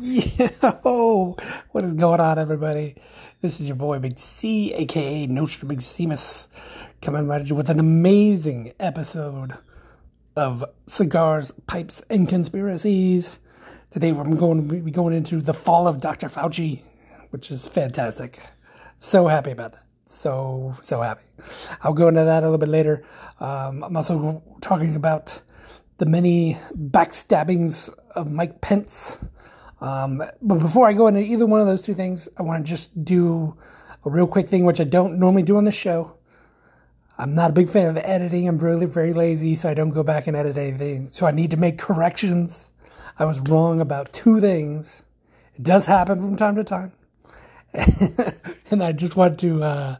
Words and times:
Yo, 0.00 1.36
what 1.70 1.84
is 1.84 1.94
going 1.94 2.20
on, 2.20 2.38
everybody? 2.38 2.96
This 3.40 3.60
is 3.60 3.68
your 3.68 3.76
boy 3.76 4.00
Big 4.00 4.18
C, 4.18 4.72
aka 4.72 5.26
Nostradamus, 5.26 6.48
coming 7.00 7.30
at 7.30 7.46
you 7.46 7.54
with 7.54 7.70
an 7.70 7.78
amazing 7.78 8.72
episode 8.80 9.56
of 10.34 10.64
cigars, 10.88 11.52
pipes, 11.68 12.02
and 12.10 12.28
conspiracies. 12.28 13.30
Today, 13.90 14.10
we're 14.10 14.24
going 14.24 14.68
to 14.68 14.74
be 14.80 14.90
going 14.90 15.14
into 15.14 15.40
the 15.40 15.54
fall 15.54 15.86
of 15.86 16.00
Dr. 16.00 16.28
Fauci, 16.28 16.82
which 17.30 17.52
is 17.52 17.68
fantastic. 17.68 18.40
So 18.98 19.28
happy 19.28 19.52
about 19.52 19.72
that. 19.74 19.82
So 20.06 20.76
so 20.82 21.02
happy. 21.02 21.24
I'll 21.82 21.94
go 21.94 22.08
into 22.08 22.24
that 22.24 22.42
a 22.42 22.46
little 22.46 22.58
bit 22.58 22.68
later. 22.68 23.04
Um, 23.38 23.84
I'm 23.84 23.96
also 23.96 24.42
talking 24.60 24.96
about 24.96 25.40
the 25.98 26.06
many 26.06 26.58
backstabbings 26.76 27.90
of 28.16 28.32
Mike 28.32 28.60
Pence. 28.60 29.18
Um, 29.80 30.22
but 30.40 30.58
before 30.58 30.88
I 30.88 30.92
go 30.92 31.06
into 31.06 31.20
either 31.20 31.46
one 31.46 31.60
of 31.60 31.66
those 31.66 31.82
two 31.82 31.94
things, 31.94 32.28
I 32.36 32.42
want 32.42 32.64
to 32.64 32.70
just 32.70 33.04
do 33.04 33.56
a 34.04 34.10
real 34.10 34.26
quick 34.26 34.48
thing, 34.48 34.64
which 34.64 34.80
I 34.80 34.84
don't 34.84 35.18
normally 35.18 35.42
do 35.42 35.56
on 35.56 35.64
the 35.64 35.72
show. 35.72 36.14
I'm 37.16 37.34
not 37.34 37.50
a 37.50 37.54
big 37.54 37.68
fan 37.68 37.96
of 37.96 37.96
editing. 37.98 38.48
I'm 38.48 38.58
really 38.58 38.86
very 38.86 39.12
lazy, 39.12 39.54
so 39.54 39.68
I 39.68 39.74
don't 39.74 39.90
go 39.90 40.02
back 40.02 40.26
and 40.26 40.36
edit 40.36 40.56
anything. 40.56 41.06
So 41.06 41.26
I 41.26 41.30
need 41.30 41.50
to 41.52 41.56
make 41.56 41.78
corrections. 41.78 42.66
I 43.18 43.24
was 43.24 43.38
wrong 43.40 43.80
about 43.80 44.12
two 44.12 44.40
things. 44.40 45.02
It 45.54 45.62
does 45.62 45.86
happen 45.86 46.20
from 46.20 46.36
time 46.36 46.56
to 46.56 46.64
time. 46.64 46.92
and 48.70 48.82
I 48.82 48.92
just 48.92 49.16
want 49.16 49.38
to 49.40 49.62
uh, 49.62 49.96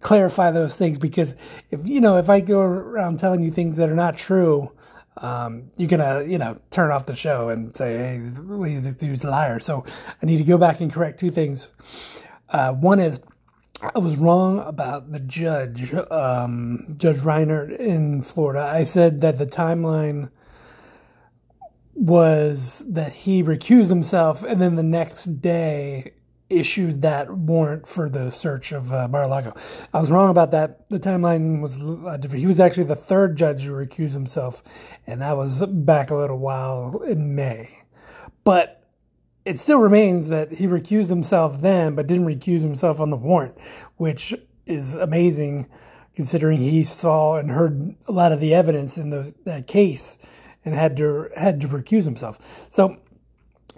clarify 0.00 0.50
those 0.50 0.76
things 0.76 0.98
because 0.98 1.34
if 1.70 1.80
you 1.84 2.00
know 2.00 2.16
if 2.16 2.28
I 2.28 2.40
go 2.40 2.60
around 2.60 3.18
telling 3.18 3.42
you 3.42 3.50
things 3.50 3.76
that 3.76 3.88
are 3.88 3.94
not 3.94 4.16
true, 4.16 4.72
um, 5.22 5.70
you're 5.76 5.88
gonna, 5.88 6.24
you 6.24 6.38
know, 6.38 6.58
turn 6.70 6.90
off 6.90 7.06
the 7.06 7.16
show 7.16 7.48
and 7.48 7.76
say, 7.76 7.96
"Hey, 7.96 8.78
this 8.80 8.96
dude's 8.96 9.24
a 9.24 9.30
liar." 9.30 9.60
So 9.60 9.84
I 10.22 10.26
need 10.26 10.38
to 10.38 10.44
go 10.44 10.58
back 10.58 10.80
and 10.80 10.92
correct 10.92 11.18
two 11.18 11.30
things. 11.30 11.68
Uh, 12.48 12.72
one 12.72 13.00
is 13.00 13.20
I 13.94 13.98
was 14.00 14.16
wrong 14.16 14.58
about 14.58 15.12
the 15.12 15.20
judge, 15.20 15.94
um, 16.10 16.96
Judge 16.96 17.20
Reinhart 17.20 17.70
in 17.72 18.22
Florida. 18.22 18.60
I 18.60 18.82
said 18.82 19.20
that 19.20 19.38
the 19.38 19.46
timeline 19.46 20.30
was 21.94 22.84
that 22.88 23.12
he 23.12 23.42
recused 23.42 23.88
himself, 23.88 24.42
and 24.42 24.60
then 24.60 24.74
the 24.74 24.82
next 24.82 25.40
day 25.40 26.14
issued 26.50 27.02
that 27.02 27.30
warrant 27.30 27.86
for 27.86 28.08
the 28.08 28.30
search 28.30 28.72
of 28.72 28.92
uh, 28.92 29.06
Mar-a-Lago. 29.08 29.54
I 29.92 30.00
was 30.00 30.10
wrong 30.10 30.30
about 30.30 30.50
that. 30.52 30.88
The 30.88 30.98
timeline 30.98 31.60
was 31.60 31.76
uh, 31.80 32.16
different. 32.16 32.40
He 32.40 32.46
was 32.46 32.60
actually 32.60 32.84
the 32.84 32.96
third 32.96 33.36
judge 33.36 33.64
to 33.64 33.70
recuse 33.70 34.12
himself, 34.12 34.62
and 35.06 35.20
that 35.20 35.36
was 35.36 35.64
back 35.66 36.10
a 36.10 36.16
little 36.16 36.38
while 36.38 37.02
in 37.06 37.34
May. 37.34 37.78
But 38.44 38.82
it 39.44 39.58
still 39.58 39.78
remains 39.78 40.28
that 40.28 40.52
he 40.52 40.66
recused 40.66 41.08
himself 41.08 41.60
then, 41.60 41.94
but 41.94 42.06
didn't 42.06 42.26
recuse 42.26 42.60
himself 42.60 43.00
on 43.00 43.10
the 43.10 43.16
warrant, 43.16 43.56
which 43.96 44.34
is 44.66 44.94
amazing 44.94 45.68
considering 46.14 46.58
he 46.58 46.82
saw 46.82 47.36
and 47.36 47.50
heard 47.50 47.94
a 48.08 48.12
lot 48.12 48.32
of 48.32 48.40
the 48.40 48.52
evidence 48.52 48.98
in 48.98 49.10
the, 49.10 49.32
that 49.44 49.66
case 49.66 50.18
and 50.64 50.74
had 50.74 50.96
to 50.96 51.28
had 51.36 51.60
to 51.60 51.68
recuse 51.68 52.04
himself. 52.04 52.66
So 52.70 52.96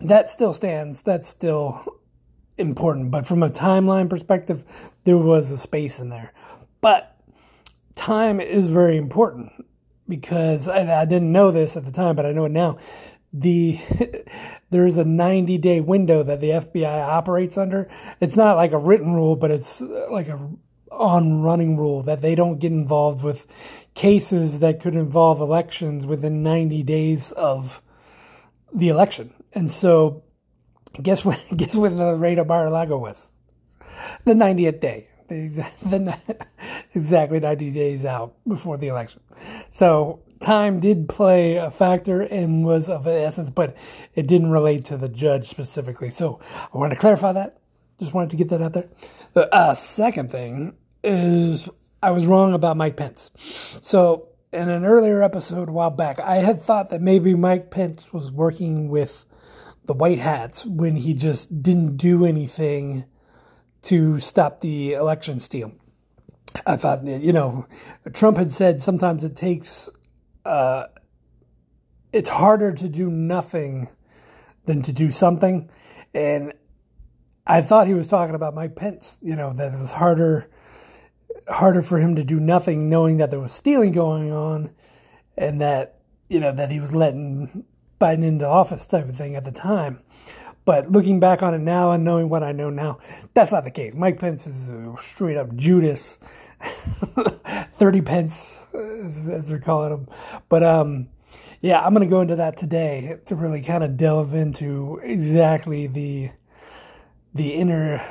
that 0.01 0.31
still 0.31 0.55
stands. 0.55 1.03
That's 1.03 1.29
still 1.29 1.85
important. 2.61 3.11
But 3.11 3.27
from 3.27 3.43
a 3.43 3.51
timeline 3.51 4.09
perspective, 4.09 4.65
there 5.05 5.19
was 5.19 5.51
a 5.51 5.59
space 5.59 5.99
in 6.01 6.09
there. 6.09 6.33
But 6.81 7.17
time 7.95 8.41
is 8.41 8.69
very 8.69 8.97
important 8.97 9.67
because 10.09 10.69
I, 10.69 11.03
I 11.03 11.05
didn't 11.05 11.33
know 11.33 11.51
this 11.51 11.77
at 11.77 11.85
the 11.85 11.93
time, 11.93 12.17
but 12.17 12.27
I 12.27 12.33
know 12.33 12.45
it 12.45 12.53
now. 12.53 12.79
The 13.33 13.79
there 14.71 14.87
is 14.87 14.97
a 14.97 15.05
90 15.05 15.59
day 15.59 15.81
window 15.81 16.23
that 16.23 16.41
the 16.41 16.51
FBI 16.51 17.07
operates 17.07 17.57
under. 17.57 17.89
It's 18.21 18.37
not 18.37 18.57
like 18.57 18.73
a 18.73 18.79
written 18.79 19.15
rule, 19.15 19.37
but 19.37 19.51
it's 19.51 19.81
uh, 19.81 20.09
like 20.11 20.29
a 20.29 20.51
on 20.91 21.41
running 21.41 21.77
rule 21.77 22.03
that 22.03 22.21
they 22.21 22.35
don't 22.35 22.59
get 22.59 22.73
involved 22.73 23.23
with 23.23 23.47
cases 23.95 24.59
that 24.59 24.81
could 24.81 24.95
involve 24.95 25.41
elections 25.41 26.05
within 26.05 26.43
90 26.43 26.83
days 26.83 27.33
of 27.33 27.81
the 28.73 28.89
election. 28.89 29.33
And 29.53 29.71
so 29.71 30.23
Guess 30.95 31.25
when? 31.25 31.39
Guess 31.57 31.77
when 31.77 31.97
the 31.97 32.15
raid 32.17 32.39
of 32.39 32.47
Mar-a-Lago 32.47 32.99
was? 32.99 33.33
The 34.25 34.35
90th 34.35 34.81
day. 34.81 35.09
The, 35.29 35.71
the, 35.83 36.19
exactly 36.95 37.41
90 37.41 37.71
days 37.71 38.05
out 38.05 38.35
before 38.47 38.77
the 38.77 38.89
election. 38.89 39.21
So 39.71 40.23
time 40.41 40.81
did 40.81 41.09
play 41.09 41.57
a 41.57 41.71
factor 41.71 42.23
and 42.23 42.65
was 42.65 42.89
of 42.89 43.07
essence, 43.07 43.51
but 43.51 43.77
it 44.15 44.27
didn't 44.27 44.51
relate 44.51 44.85
to 44.87 44.97
the 44.97 45.09
judge 45.09 45.49
specifically. 45.49 46.11
So 46.11 46.41
I 46.73 46.77
wanted 46.77 46.95
to 46.95 47.01
clarify 47.01 47.33
that. 47.33 47.59
Just 48.01 48.15
wanted 48.15 48.31
to 48.31 48.37
get 48.37 48.49
that 48.49 48.63
out 48.63 48.73
there. 48.73 48.89
The 49.35 49.55
uh, 49.55 49.75
second 49.75 50.33
thing 50.33 50.77
is 51.05 51.69
I 52.03 52.11
was 52.13 52.27
wrong 52.27 52.55
about 52.55 52.77
Mike 52.77 52.97
Pence. 52.97 53.31
So 53.83 54.29
in 54.53 54.69
an 54.69 54.85
earlier 54.85 55.23
episode 55.23 55.69
a 55.69 55.73
while 55.73 55.91
back, 55.91 56.19
I 56.19 56.37
had 56.37 56.63
thought 56.63 56.91
that 56.91 57.01
maybe 57.01 57.35
Mike 57.35 57.71
Pence 57.71 58.13
was 58.13 58.33
working 58.33 58.89
with 58.89 59.25
the 59.91 59.95
white 59.95 60.21
hats 60.21 60.65
when 60.65 60.95
he 60.95 61.13
just 61.13 61.65
didn't 61.65 61.97
do 61.97 62.25
anything 62.25 63.05
to 63.83 64.21
stop 64.21 64.61
the 64.61 64.93
election 64.93 65.41
steal. 65.41 65.73
I 66.65 66.77
thought, 66.77 67.05
you 67.05 67.33
know, 67.33 67.67
Trump 68.13 68.37
had 68.37 68.53
said 68.53 68.79
sometimes 68.79 69.25
it 69.25 69.35
takes, 69.35 69.91
uh, 70.45 70.85
it's 72.13 72.29
harder 72.29 72.73
to 72.73 72.89
do 72.89 73.11
nothing 73.11 73.89
than 74.65 74.81
to 74.83 74.93
do 74.93 75.11
something. 75.11 75.69
And 76.15 76.53
I 77.45 77.61
thought 77.61 77.89
he 77.89 77.95
was 77.95 78.07
talking 78.07 78.37
about 78.37 78.55
Mike 78.55 78.77
Pence, 78.77 79.19
you 79.21 79.35
know, 79.35 79.53
that 79.55 79.75
it 79.75 79.79
was 79.81 79.91
harder, 79.91 80.49
harder 81.49 81.83
for 81.83 81.99
him 81.99 82.15
to 82.15 82.23
do 82.23 82.39
nothing 82.39 82.89
knowing 82.89 83.17
that 83.17 83.33
there 83.33 83.41
was 83.41 83.51
stealing 83.51 83.91
going 83.91 84.31
on 84.31 84.71
and 85.37 85.61
that, 85.61 85.99
you 86.29 86.39
know, 86.39 86.53
that 86.53 86.71
he 86.71 86.79
was 86.79 86.93
letting 86.93 87.65
Biden 88.01 88.25
into 88.25 88.47
office 88.47 88.87
type 88.87 89.09
of 89.09 89.17
thing 89.17 89.37
at 89.37 89.45
the 89.45 89.53
time. 89.53 90.01
But 90.65 90.91
looking 90.91 91.21
back 91.21 91.43
on 91.43 91.55
it 91.55 91.59
now 91.59 91.93
and 91.93 92.05
knowing 92.05 92.29
what 92.29 92.43
I 92.43 92.53
know 92.53 92.71
now, 92.71 92.99
that's 93.35 93.53
not 93.53 93.65
the 93.65 93.71
case. 93.71 93.95
Mike 93.95 94.19
Pence 94.19 94.47
is 94.47 94.69
a 94.69 94.95
straight 95.01 95.37
up 95.37 95.55
Judas, 95.57 96.19
30 96.61 98.01
pence, 98.03 98.67
as, 98.75 99.49
they're 99.49 99.59
calling 99.59 99.93
him. 99.93 100.09
But 100.49 100.63
um, 100.63 101.09
yeah, 101.61 101.81
I'm 101.81 101.95
going 101.95 102.07
to 102.07 102.11
go 102.11 102.21
into 102.21 102.37
that 102.37 102.57
today 102.57 103.19
to 103.27 103.35
really 103.35 103.63
kind 103.63 103.83
of 103.83 103.97
delve 103.97 104.35
into 104.35 105.01
exactly 105.03 105.87
the 105.87 106.31
the 107.33 107.55
inner 107.55 108.05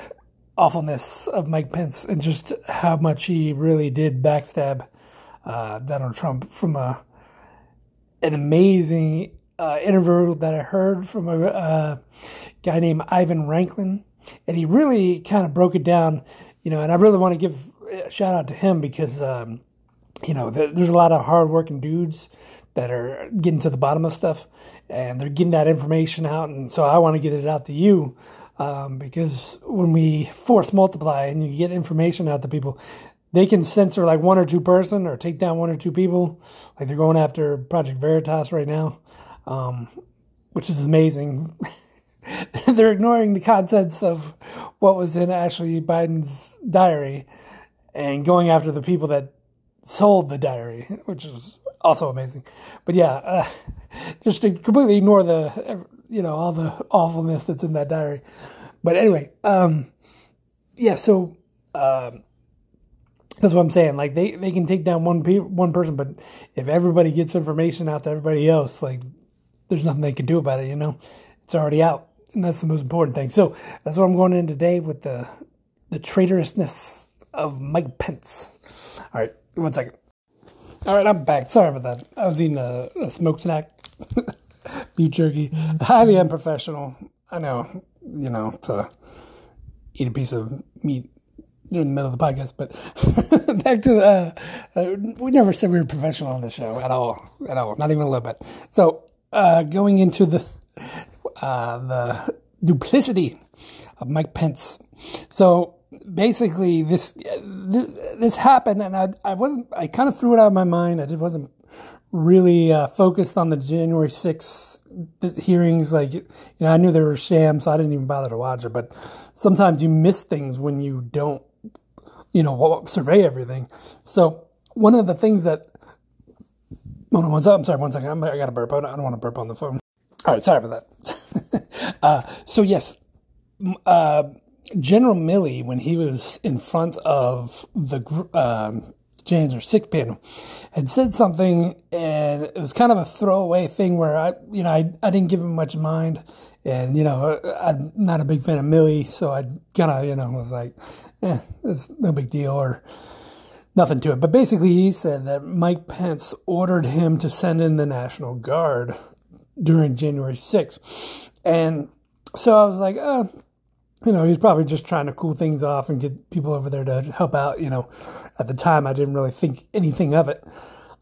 awfulness 0.58 1.28
of 1.28 1.48
Mike 1.48 1.72
Pence 1.72 2.06
and 2.06 2.22
just 2.22 2.54
how 2.68 2.96
much 2.96 3.26
he 3.26 3.52
really 3.54 3.90
did 3.90 4.22
backstab 4.22 4.88
uh, 5.46 5.80
Donald 5.80 6.16
Trump 6.16 6.50
from 6.50 6.76
a 6.76 7.04
an 8.22 8.34
amazing 8.34 9.32
uh, 9.60 9.78
interview 9.84 10.36
that 10.36 10.56
I 10.56 10.64
heard 10.64 11.08
from 11.08 11.28
a 11.28 11.48
uh, 11.48 11.98
guy 12.64 12.80
named 12.80 13.04
Ivan 13.10 13.46
Raiklin, 13.46 14.04
and 14.48 14.58
he 14.58 14.66
really 14.66 15.20
kind 15.20 15.46
of 15.46 15.54
broke 15.54 15.76
it 15.76 15.84
down, 15.84 16.24
you 16.64 16.72
know. 16.72 16.82
And 16.82 16.92
I 16.92 16.96
really 16.96 17.18
want 17.18 17.34
to 17.34 17.38
give 17.38 17.74
a 17.92 18.10
shout 18.10 18.34
out 18.34 18.48
to 18.48 18.54
him 18.54 18.80
because, 18.80 19.22
um, 19.22 19.60
you 20.26 20.34
know, 20.34 20.50
there's 20.50 20.90
a 20.90 20.94
lot 20.94 21.12
of 21.12 21.26
hardworking 21.26 21.82
dudes 21.82 22.30
that 22.76 22.90
are 22.90 23.30
getting 23.42 23.60
to 23.60 23.70
the 23.70 23.78
bottom 23.78 24.06
of 24.06 24.14
stuff, 24.14 24.48
and 24.90 25.20
they're 25.20 25.30
getting 25.30 25.52
that 25.52 25.68
information 25.68 26.26
out, 26.26 26.50
and 26.50 26.72
so 26.72 26.84
I 26.84 26.98
want 26.98 27.16
to 27.16 27.22
get 27.22 27.34
it 27.34 27.48
out 27.48 27.66
to 27.66 27.74
you. 27.74 28.18
Um, 28.58 28.98
because 28.98 29.58
when 29.64 29.94
we 29.94 30.26
force 30.26 30.74
multiply 30.74 31.28
and 31.28 31.42
you 31.42 31.58
get 31.58 31.72
information 31.72 32.28
out 32.28 32.42
to 32.42 32.50
people, 32.50 32.78
they 33.32 33.46
can 33.46 33.64
censor 33.64 34.04
like 34.04 34.20
one 34.20 34.38
or 34.38 34.46
two 34.46 34.60
person 34.60 35.08
or 35.08 35.16
take 35.16 35.38
down 35.38 35.58
one 35.58 35.70
or 35.70 35.78
two 35.78 35.94
people. 35.94 36.42
Like 36.78 36.90
they're 36.90 36.98
going 36.98 37.16
after 37.16 37.58
Project 37.58 38.02
Veritas 38.02 38.52
right 38.52 38.68
now 38.68 39.00
um, 39.50 39.90
which 40.52 40.70
is 40.70 40.82
amazing. 40.82 41.54
They're 42.68 42.92
ignoring 42.92 43.34
the 43.34 43.42
contents 43.42 44.04
of 44.04 44.36
what 44.78 44.96
was 44.96 45.16
in 45.16 45.32
Ashley 45.32 45.82
Biden's 45.82 46.56
diary 46.70 47.26
and 47.94 48.24
going 48.24 48.50
after 48.50 48.72
the 48.72 48.84
people 48.84 49.08
that 49.08 49.34
sold 49.84 50.30
the 50.30 50.38
diary, 50.38 50.84
which 51.06 51.26
is 51.26 51.60
also 51.82 52.10
amazing. 52.10 52.44
But 52.86 52.94
yeah, 52.94 53.12
uh, 53.12 53.50
just 54.24 54.42
to 54.44 54.52
completely 54.52 54.98
ignore 54.98 55.24
the, 55.24 55.86
you 56.08 56.22
know, 56.22 56.36
all 56.36 56.54
the 56.54 56.86
awfulness 56.92 57.44
that's 57.46 57.64
in 57.64 57.74
that 57.74 57.90
diary. 57.90 58.22
But 58.84 58.98
anyway, 58.98 59.32
um, 59.44 59.92
yeah, 60.76 60.96
so 60.96 61.36
um, 61.74 62.24
that's 63.42 63.56
what 63.56 63.62
I'm 63.62 63.70
saying. 63.72 63.98
Like 63.98 64.14
they, 64.14 64.36
they 64.36 64.52
can 64.52 64.68
take 64.68 64.84
down 64.84 65.06
one 65.06 65.24
pe- 65.24 65.40
one 65.40 65.74
person, 65.74 65.96
but 65.96 66.10
if 66.56 66.68
everybody 66.68 67.12
gets 67.12 67.34
information 67.34 67.90
out 67.90 68.04
to 68.04 68.12
everybody 68.12 68.48
else, 68.48 68.84
like 68.84 69.02
there's 69.70 69.84
nothing 69.84 70.02
they 70.02 70.14
can 70.14 70.26
do 70.26 70.38
about 70.38 70.60
it, 70.60 70.68
you 70.68 70.76
know. 70.76 70.98
It's 71.44 71.56
already 71.56 71.82
out. 71.82 72.08
And 72.34 72.44
that's 72.44 72.62
the 72.62 72.68
most 72.68 72.82
important 72.82 73.16
thing. 73.16 73.30
So 73.30 73.56
that's 73.84 73.98
what 73.98 74.06
I'm 74.06 74.16
going 74.16 74.34
in 74.34 74.48
today 74.48 74.80
with 74.80 75.02
the 75.02 75.28
the 75.90 76.00
traitorousness 76.00 77.08
of 77.34 77.60
Mike 77.60 77.98
Pence. 77.98 78.52
All 79.14 79.22
right, 79.22 79.34
one 79.56 79.74
second. 79.74 79.94
All 80.86 80.96
right, 80.96 81.08
I'm 81.08 81.26
back. 81.26 81.48
Sorry 81.48 81.70
about 81.70 81.84
that. 81.84 82.08
I 82.16 82.28
was 82.28 82.40
eating 82.40 82.58
a, 82.58 82.90
a 83.02 83.10
smoked 83.10 83.42
snack, 83.42 83.72
beef 84.96 85.12
jerky. 85.12 85.52
Highly 85.82 86.18
unprofessional. 86.18 86.96
I 87.32 87.40
know, 87.40 87.84
you 88.02 88.30
know, 88.30 88.58
to 88.64 88.90
eat 89.94 90.08
a 90.08 90.12
piece 90.12 90.32
of 90.32 90.64
meat 90.84 91.10
during 91.72 91.88
the 91.88 91.94
middle 91.94 92.12
of 92.12 92.18
the 92.18 92.24
podcast, 92.24 92.54
but 92.58 92.72
back 93.64 93.82
to 93.84 93.90
the, 93.94 94.36
uh, 94.76 94.96
we 95.20 95.32
never 95.32 95.54
said 95.54 95.70
we 95.70 95.78
were 95.78 95.86
professional 95.86 96.32
on 96.32 96.42
the 96.42 96.50
show 96.50 96.80
at 96.80 96.92
all, 96.92 97.36
at 97.48 97.58
all, 97.58 97.76
not 97.76 97.92
even 97.92 98.02
a 98.02 98.10
little 98.10 98.22
bit. 98.22 98.38
So, 98.72 99.04
uh, 99.32 99.64
going 99.64 100.00
into 100.00 100.26
the, 100.26 100.46
uh, 101.42 101.78
the 101.80 102.36
duplicity 102.64 103.40
of 104.00 104.10
Mike 104.10 104.34
Pence. 104.34 104.80
So 105.30 105.76
basically 106.14 106.82
this, 106.82 107.14
this, 107.42 107.88
this 108.18 108.36
happened 108.36 108.82
and 108.82 108.96
I, 108.96 109.10
I 109.24 109.34
wasn't, 109.34 109.68
I 109.76 109.88
kind 109.88 110.10
of 110.10 110.20
threw 110.20 110.34
it 110.34 110.40
out 110.40 110.48
of 110.48 110.54
my 110.54 110.64
mind. 110.64 111.02
I 111.02 111.06
just 111.06 111.20
wasn't 111.20 111.52
really 112.12 112.74
uh, 112.74 112.88
focused 112.88 113.38
on 113.38 113.50
the 113.50 113.58
January 113.58 114.10
6th 114.10 115.40
hearings. 115.42 115.94
Like, 115.94 116.14
you 116.14 116.26
know, 116.60 116.68
I 116.68 116.78
knew 116.78 116.92
they 116.92 117.02
were 117.02 117.16
sham, 117.16 117.60
so 117.60 117.72
I 117.72 117.78
didn't 117.78 117.94
even 117.94 118.08
bother 118.08 118.30
to 118.30 118.38
watch 118.38 118.66
it. 118.66 118.70
But 118.70 118.92
sometimes 119.36 119.84
you 119.84 119.90
miss 119.90 120.24
things 120.24 120.60
when 120.60 120.82
you 120.82 121.02
don't, 121.02 121.44
you 122.34 122.44
know, 122.44 122.84
survey 122.88 123.24
everything. 123.24 123.70
So 124.04 124.48
one 124.74 124.96
of 124.96 125.08
the 125.08 125.14
things 125.14 125.44
that, 125.44 125.68
hold 127.12 127.26
one 127.28 127.42
second, 127.42 127.60
I'm 127.60 127.64
sorry, 127.66 127.80
one 127.80 127.92
second. 127.92 128.24
I 128.24 128.38
got 128.38 128.48
to 128.48 128.52
burp. 128.52 128.74
I 128.74 128.82
don't 128.82 129.04
want 129.04 129.14
to 129.14 129.18
burp 129.18 129.38
on 129.38 129.48
the 129.48 129.56
phone. 129.56 129.80
All 130.26 130.34
right, 130.34 130.44
sorry 130.44 130.64
about 130.64 130.86
that. 131.04 131.98
uh, 132.04 132.22
so 132.46 132.62
yes, 132.62 132.98
uh, 133.86 134.24
General 134.80 135.16
Milley, 135.16 135.64
when 135.64 135.80
he 135.80 135.98
was 135.98 136.40
in 136.44 136.60
front 136.60 136.98
of 136.98 137.66
the 137.76 138.02
um, 138.34 138.94
or 139.32 139.62
sick 139.62 139.92
panel, 139.92 140.20
had 140.72 140.90
said 140.90 141.14
something, 141.14 141.76
and 141.92 142.44
it 142.44 142.56
was 142.56 142.74
kind 142.74 142.92
of 142.92 142.98
a 142.98 143.06
throwaway 143.06 143.68
thing 143.68 143.98
where 143.98 144.18
I, 144.18 144.34
you 144.52 144.64
know, 144.64 144.72
I, 144.72 144.92
I 145.04 145.12
didn't 145.12 145.30
give 145.30 145.40
him 145.40 145.54
much 145.54 145.76
mind, 145.76 146.24
and 146.66 146.98
you 146.98 147.04
know, 147.04 147.40
I'm 147.60 147.92
not 147.96 148.22
a 148.22 148.26
big 148.26 148.44
fan 148.44 148.58
of 148.58 148.66
Milley, 148.66 149.06
so 149.06 149.32
I 149.32 149.44
kind 149.76 149.92
of, 149.92 150.06
you 150.06 150.16
know, 150.16 150.30
was 150.32 150.52
like, 150.52 150.76
eh, 151.22 151.40
it's 151.64 151.90
no 152.00 152.12
big 152.12 152.30
deal 152.30 152.52
or 152.52 152.84
nothing 153.76 154.00
to 154.02 154.12
it. 154.12 154.18
But 154.18 154.32
basically, 154.32 154.74
he 154.74 154.92
said 154.92 155.26
that 155.26 155.44
Mike 155.44 155.88
Pence 155.88 156.34
ordered 156.46 156.86
him 156.86 157.18
to 157.20 157.30
send 157.30 157.62
in 157.62 157.78
the 157.78 157.86
National 157.86 158.36
Guard 158.36 158.96
during 159.62 159.96
January 159.96 160.36
6th, 160.36 161.30
and 161.44 161.90
so 162.36 162.58
I 162.58 162.66
was 162.66 162.78
like, 162.78 162.98
oh, 163.00 163.30
you 164.06 164.12
know, 164.12 164.24
he's 164.24 164.38
probably 164.38 164.66
just 164.66 164.86
trying 164.86 165.08
to 165.08 165.14
cool 165.14 165.34
things 165.34 165.64
off 165.64 165.90
and 165.90 166.00
get 166.00 166.30
people 166.30 166.54
over 166.54 166.70
there 166.70 166.86
to 166.86 167.02
help 167.02 167.36
out. 167.36 167.60
You 167.60 167.70
know, 167.70 167.90
at 168.38 168.48
the 168.48 168.54
time, 168.54 168.88
I 168.88 168.94
didn't 168.94 169.14
really 169.14 169.32
think 169.32 169.66
anything 169.74 170.16
of 170.16 170.30
it. 170.30 170.44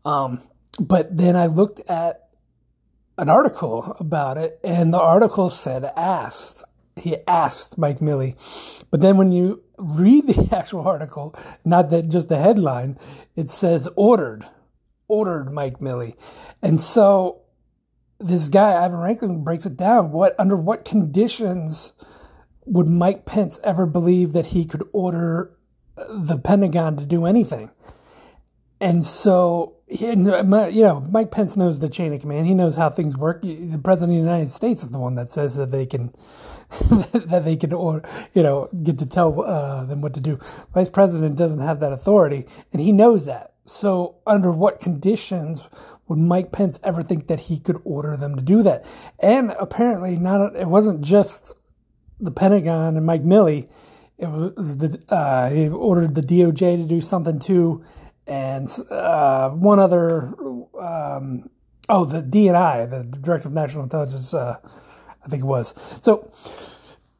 Um, 0.06 0.42
but 0.80 1.16
then 1.16 1.36
I 1.36 1.48
looked 1.48 1.82
at 1.90 2.30
an 3.18 3.30
article 3.30 3.96
about 4.00 4.38
it, 4.38 4.60
and 4.64 4.94
the 4.94 5.00
article 5.00 5.50
said 5.50 5.84
asked. 5.96 6.64
He 6.98 7.18
asked 7.28 7.78
Mike 7.78 8.00
Milley. 8.00 8.36
But 8.92 9.02
then 9.02 9.18
when 9.18 9.32
you 9.32 9.64
read 9.78 10.28
the 10.28 10.56
actual 10.56 10.88
article, 10.88 11.36
not 11.66 11.90
that 11.90 12.10
just 12.10 12.30
the 12.30 12.38
headline, 12.38 12.98
it 13.36 13.50
says 13.50 13.88
ordered, 13.96 14.46
ordered 15.08 15.52
Mike 15.52 15.80
Milley. 15.80 16.16
And 16.62 16.82
so 16.82 17.42
this 18.20 18.50
guy, 18.50 18.84
Ivan 18.84 18.98
Raiklin, 19.00 19.44
breaks 19.44 19.66
it 19.66 19.78
down. 19.78 20.12
What 20.12 20.36
under 20.40 20.58
what 20.58 20.86
conditions 20.86 21.94
would 22.66 22.88
Mike 22.88 23.26
Pence 23.26 23.60
ever 23.64 23.86
believe 23.86 24.34
that 24.34 24.48
he 24.48 24.66
could 24.66 24.84
order 24.92 25.56
the 26.10 26.38
Pentagon 26.38 26.98
to 26.98 27.06
do 27.06 27.26
anything? 27.26 27.72
And 28.80 29.04
so, 29.04 29.78
uh, 29.90 30.68
you 30.68 30.84
know, 30.84 31.00
Mike 31.10 31.32
Pence 31.32 31.58
knows 31.58 31.80
the 31.80 31.90
chain 31.90 32.14
of 32.14 32.22
command. 32.22 32.46
He 32.46 32.54
knows 32.54 32.76
how 32.76 32.90
things 32.90 33.18
work. 33.18 33.42
The 33.42 33.80
president 33.84 34.18
of 34.18 34.24
the 34.24 34.30
United 34.30 34.50
States 34.50 34.84
is 34.84 34.92
the 34.92 35.00
one 35.00 35.16
that 35.16 35.30
says 35.30 35.56
that 35.56 35.72
they 35.72 35.86
can, 35.86 36.14
that 36.90 37.44
they 37.46 37.56
can, 37.56 37.74
or 37.74 38.02
you 38.34 38.44
know, 38.44 38.70
get 38.84 39.00
to 39.00 39.06
tell 39.06 39.42
uh, 39.42 39.86
them 39.86 40.02
what 40.02 40.14
to 40.16 40.20
do. 40.20 40.40
Vice 40.74 40.90
president 40.90 41.36
doesn't 41.36 41.60
have 41.60 41.80
that 41.80 41.94
authority, 41.94 42.46
and 42.74 42.82
he 42.82 42.92
knows 42.92 43.26
that. 43.26 43.54
So, 43.66 44.16
under 44.26 44.52
what 44.52 44.80
conditions 44.80 45.64
would 46.08 46.20
Mike 46.20 46.52
Pence 46.52 46.80
ever 46.84 47.04
think 47.04 47.28
that 47.28 47.40
he 47.40 47.60
could 47.60 47.82
order 47.84 48.16
them 48.18 48.36
to 48.36 48.42
do 48.42 48.64
that? 48.64 48.86
And 49.20 49.54
apparently, 49.60 50.18
not. 50.18 50.56
It 50.56 50.68
wasn't 50.68 51.02
just 51.02 51.54
the 52.20 52.32
Pentagon 52.32 52.98
and 52.98 53.06
Mike 53.06 53.24
Milley, 53.24 53.70
it 54.18 54.28
was 54.28 54.78
the 54.78 55.00
uh, 55.10 55.50
he 55.50 55.68
ordered 55.68 56.16
the 56.16 56.22
DOJ 56.22 56.78
to 56.78 56.84
do 56.84 57.02
something 57.02 57.40
too, 57.40 57.84
and 58.26 58.68
uh, 58.90 59.50
one 59.52 59.80
other. 59.80 60.34
Um, 60.80 61.50
oh, 61.88 62.06
the 62.06 62.24
DNI, 62.24 62.90
the 62.90 63.04
Director 63.04 63.48
of 63.48 63.54
National 63.54 63.84
Intelligence. 63.84 64.34
I 65.28 65.30
think 65.30 65.44
it 65.44 65.48
was. 65.48 65.74
So 66.02 66.32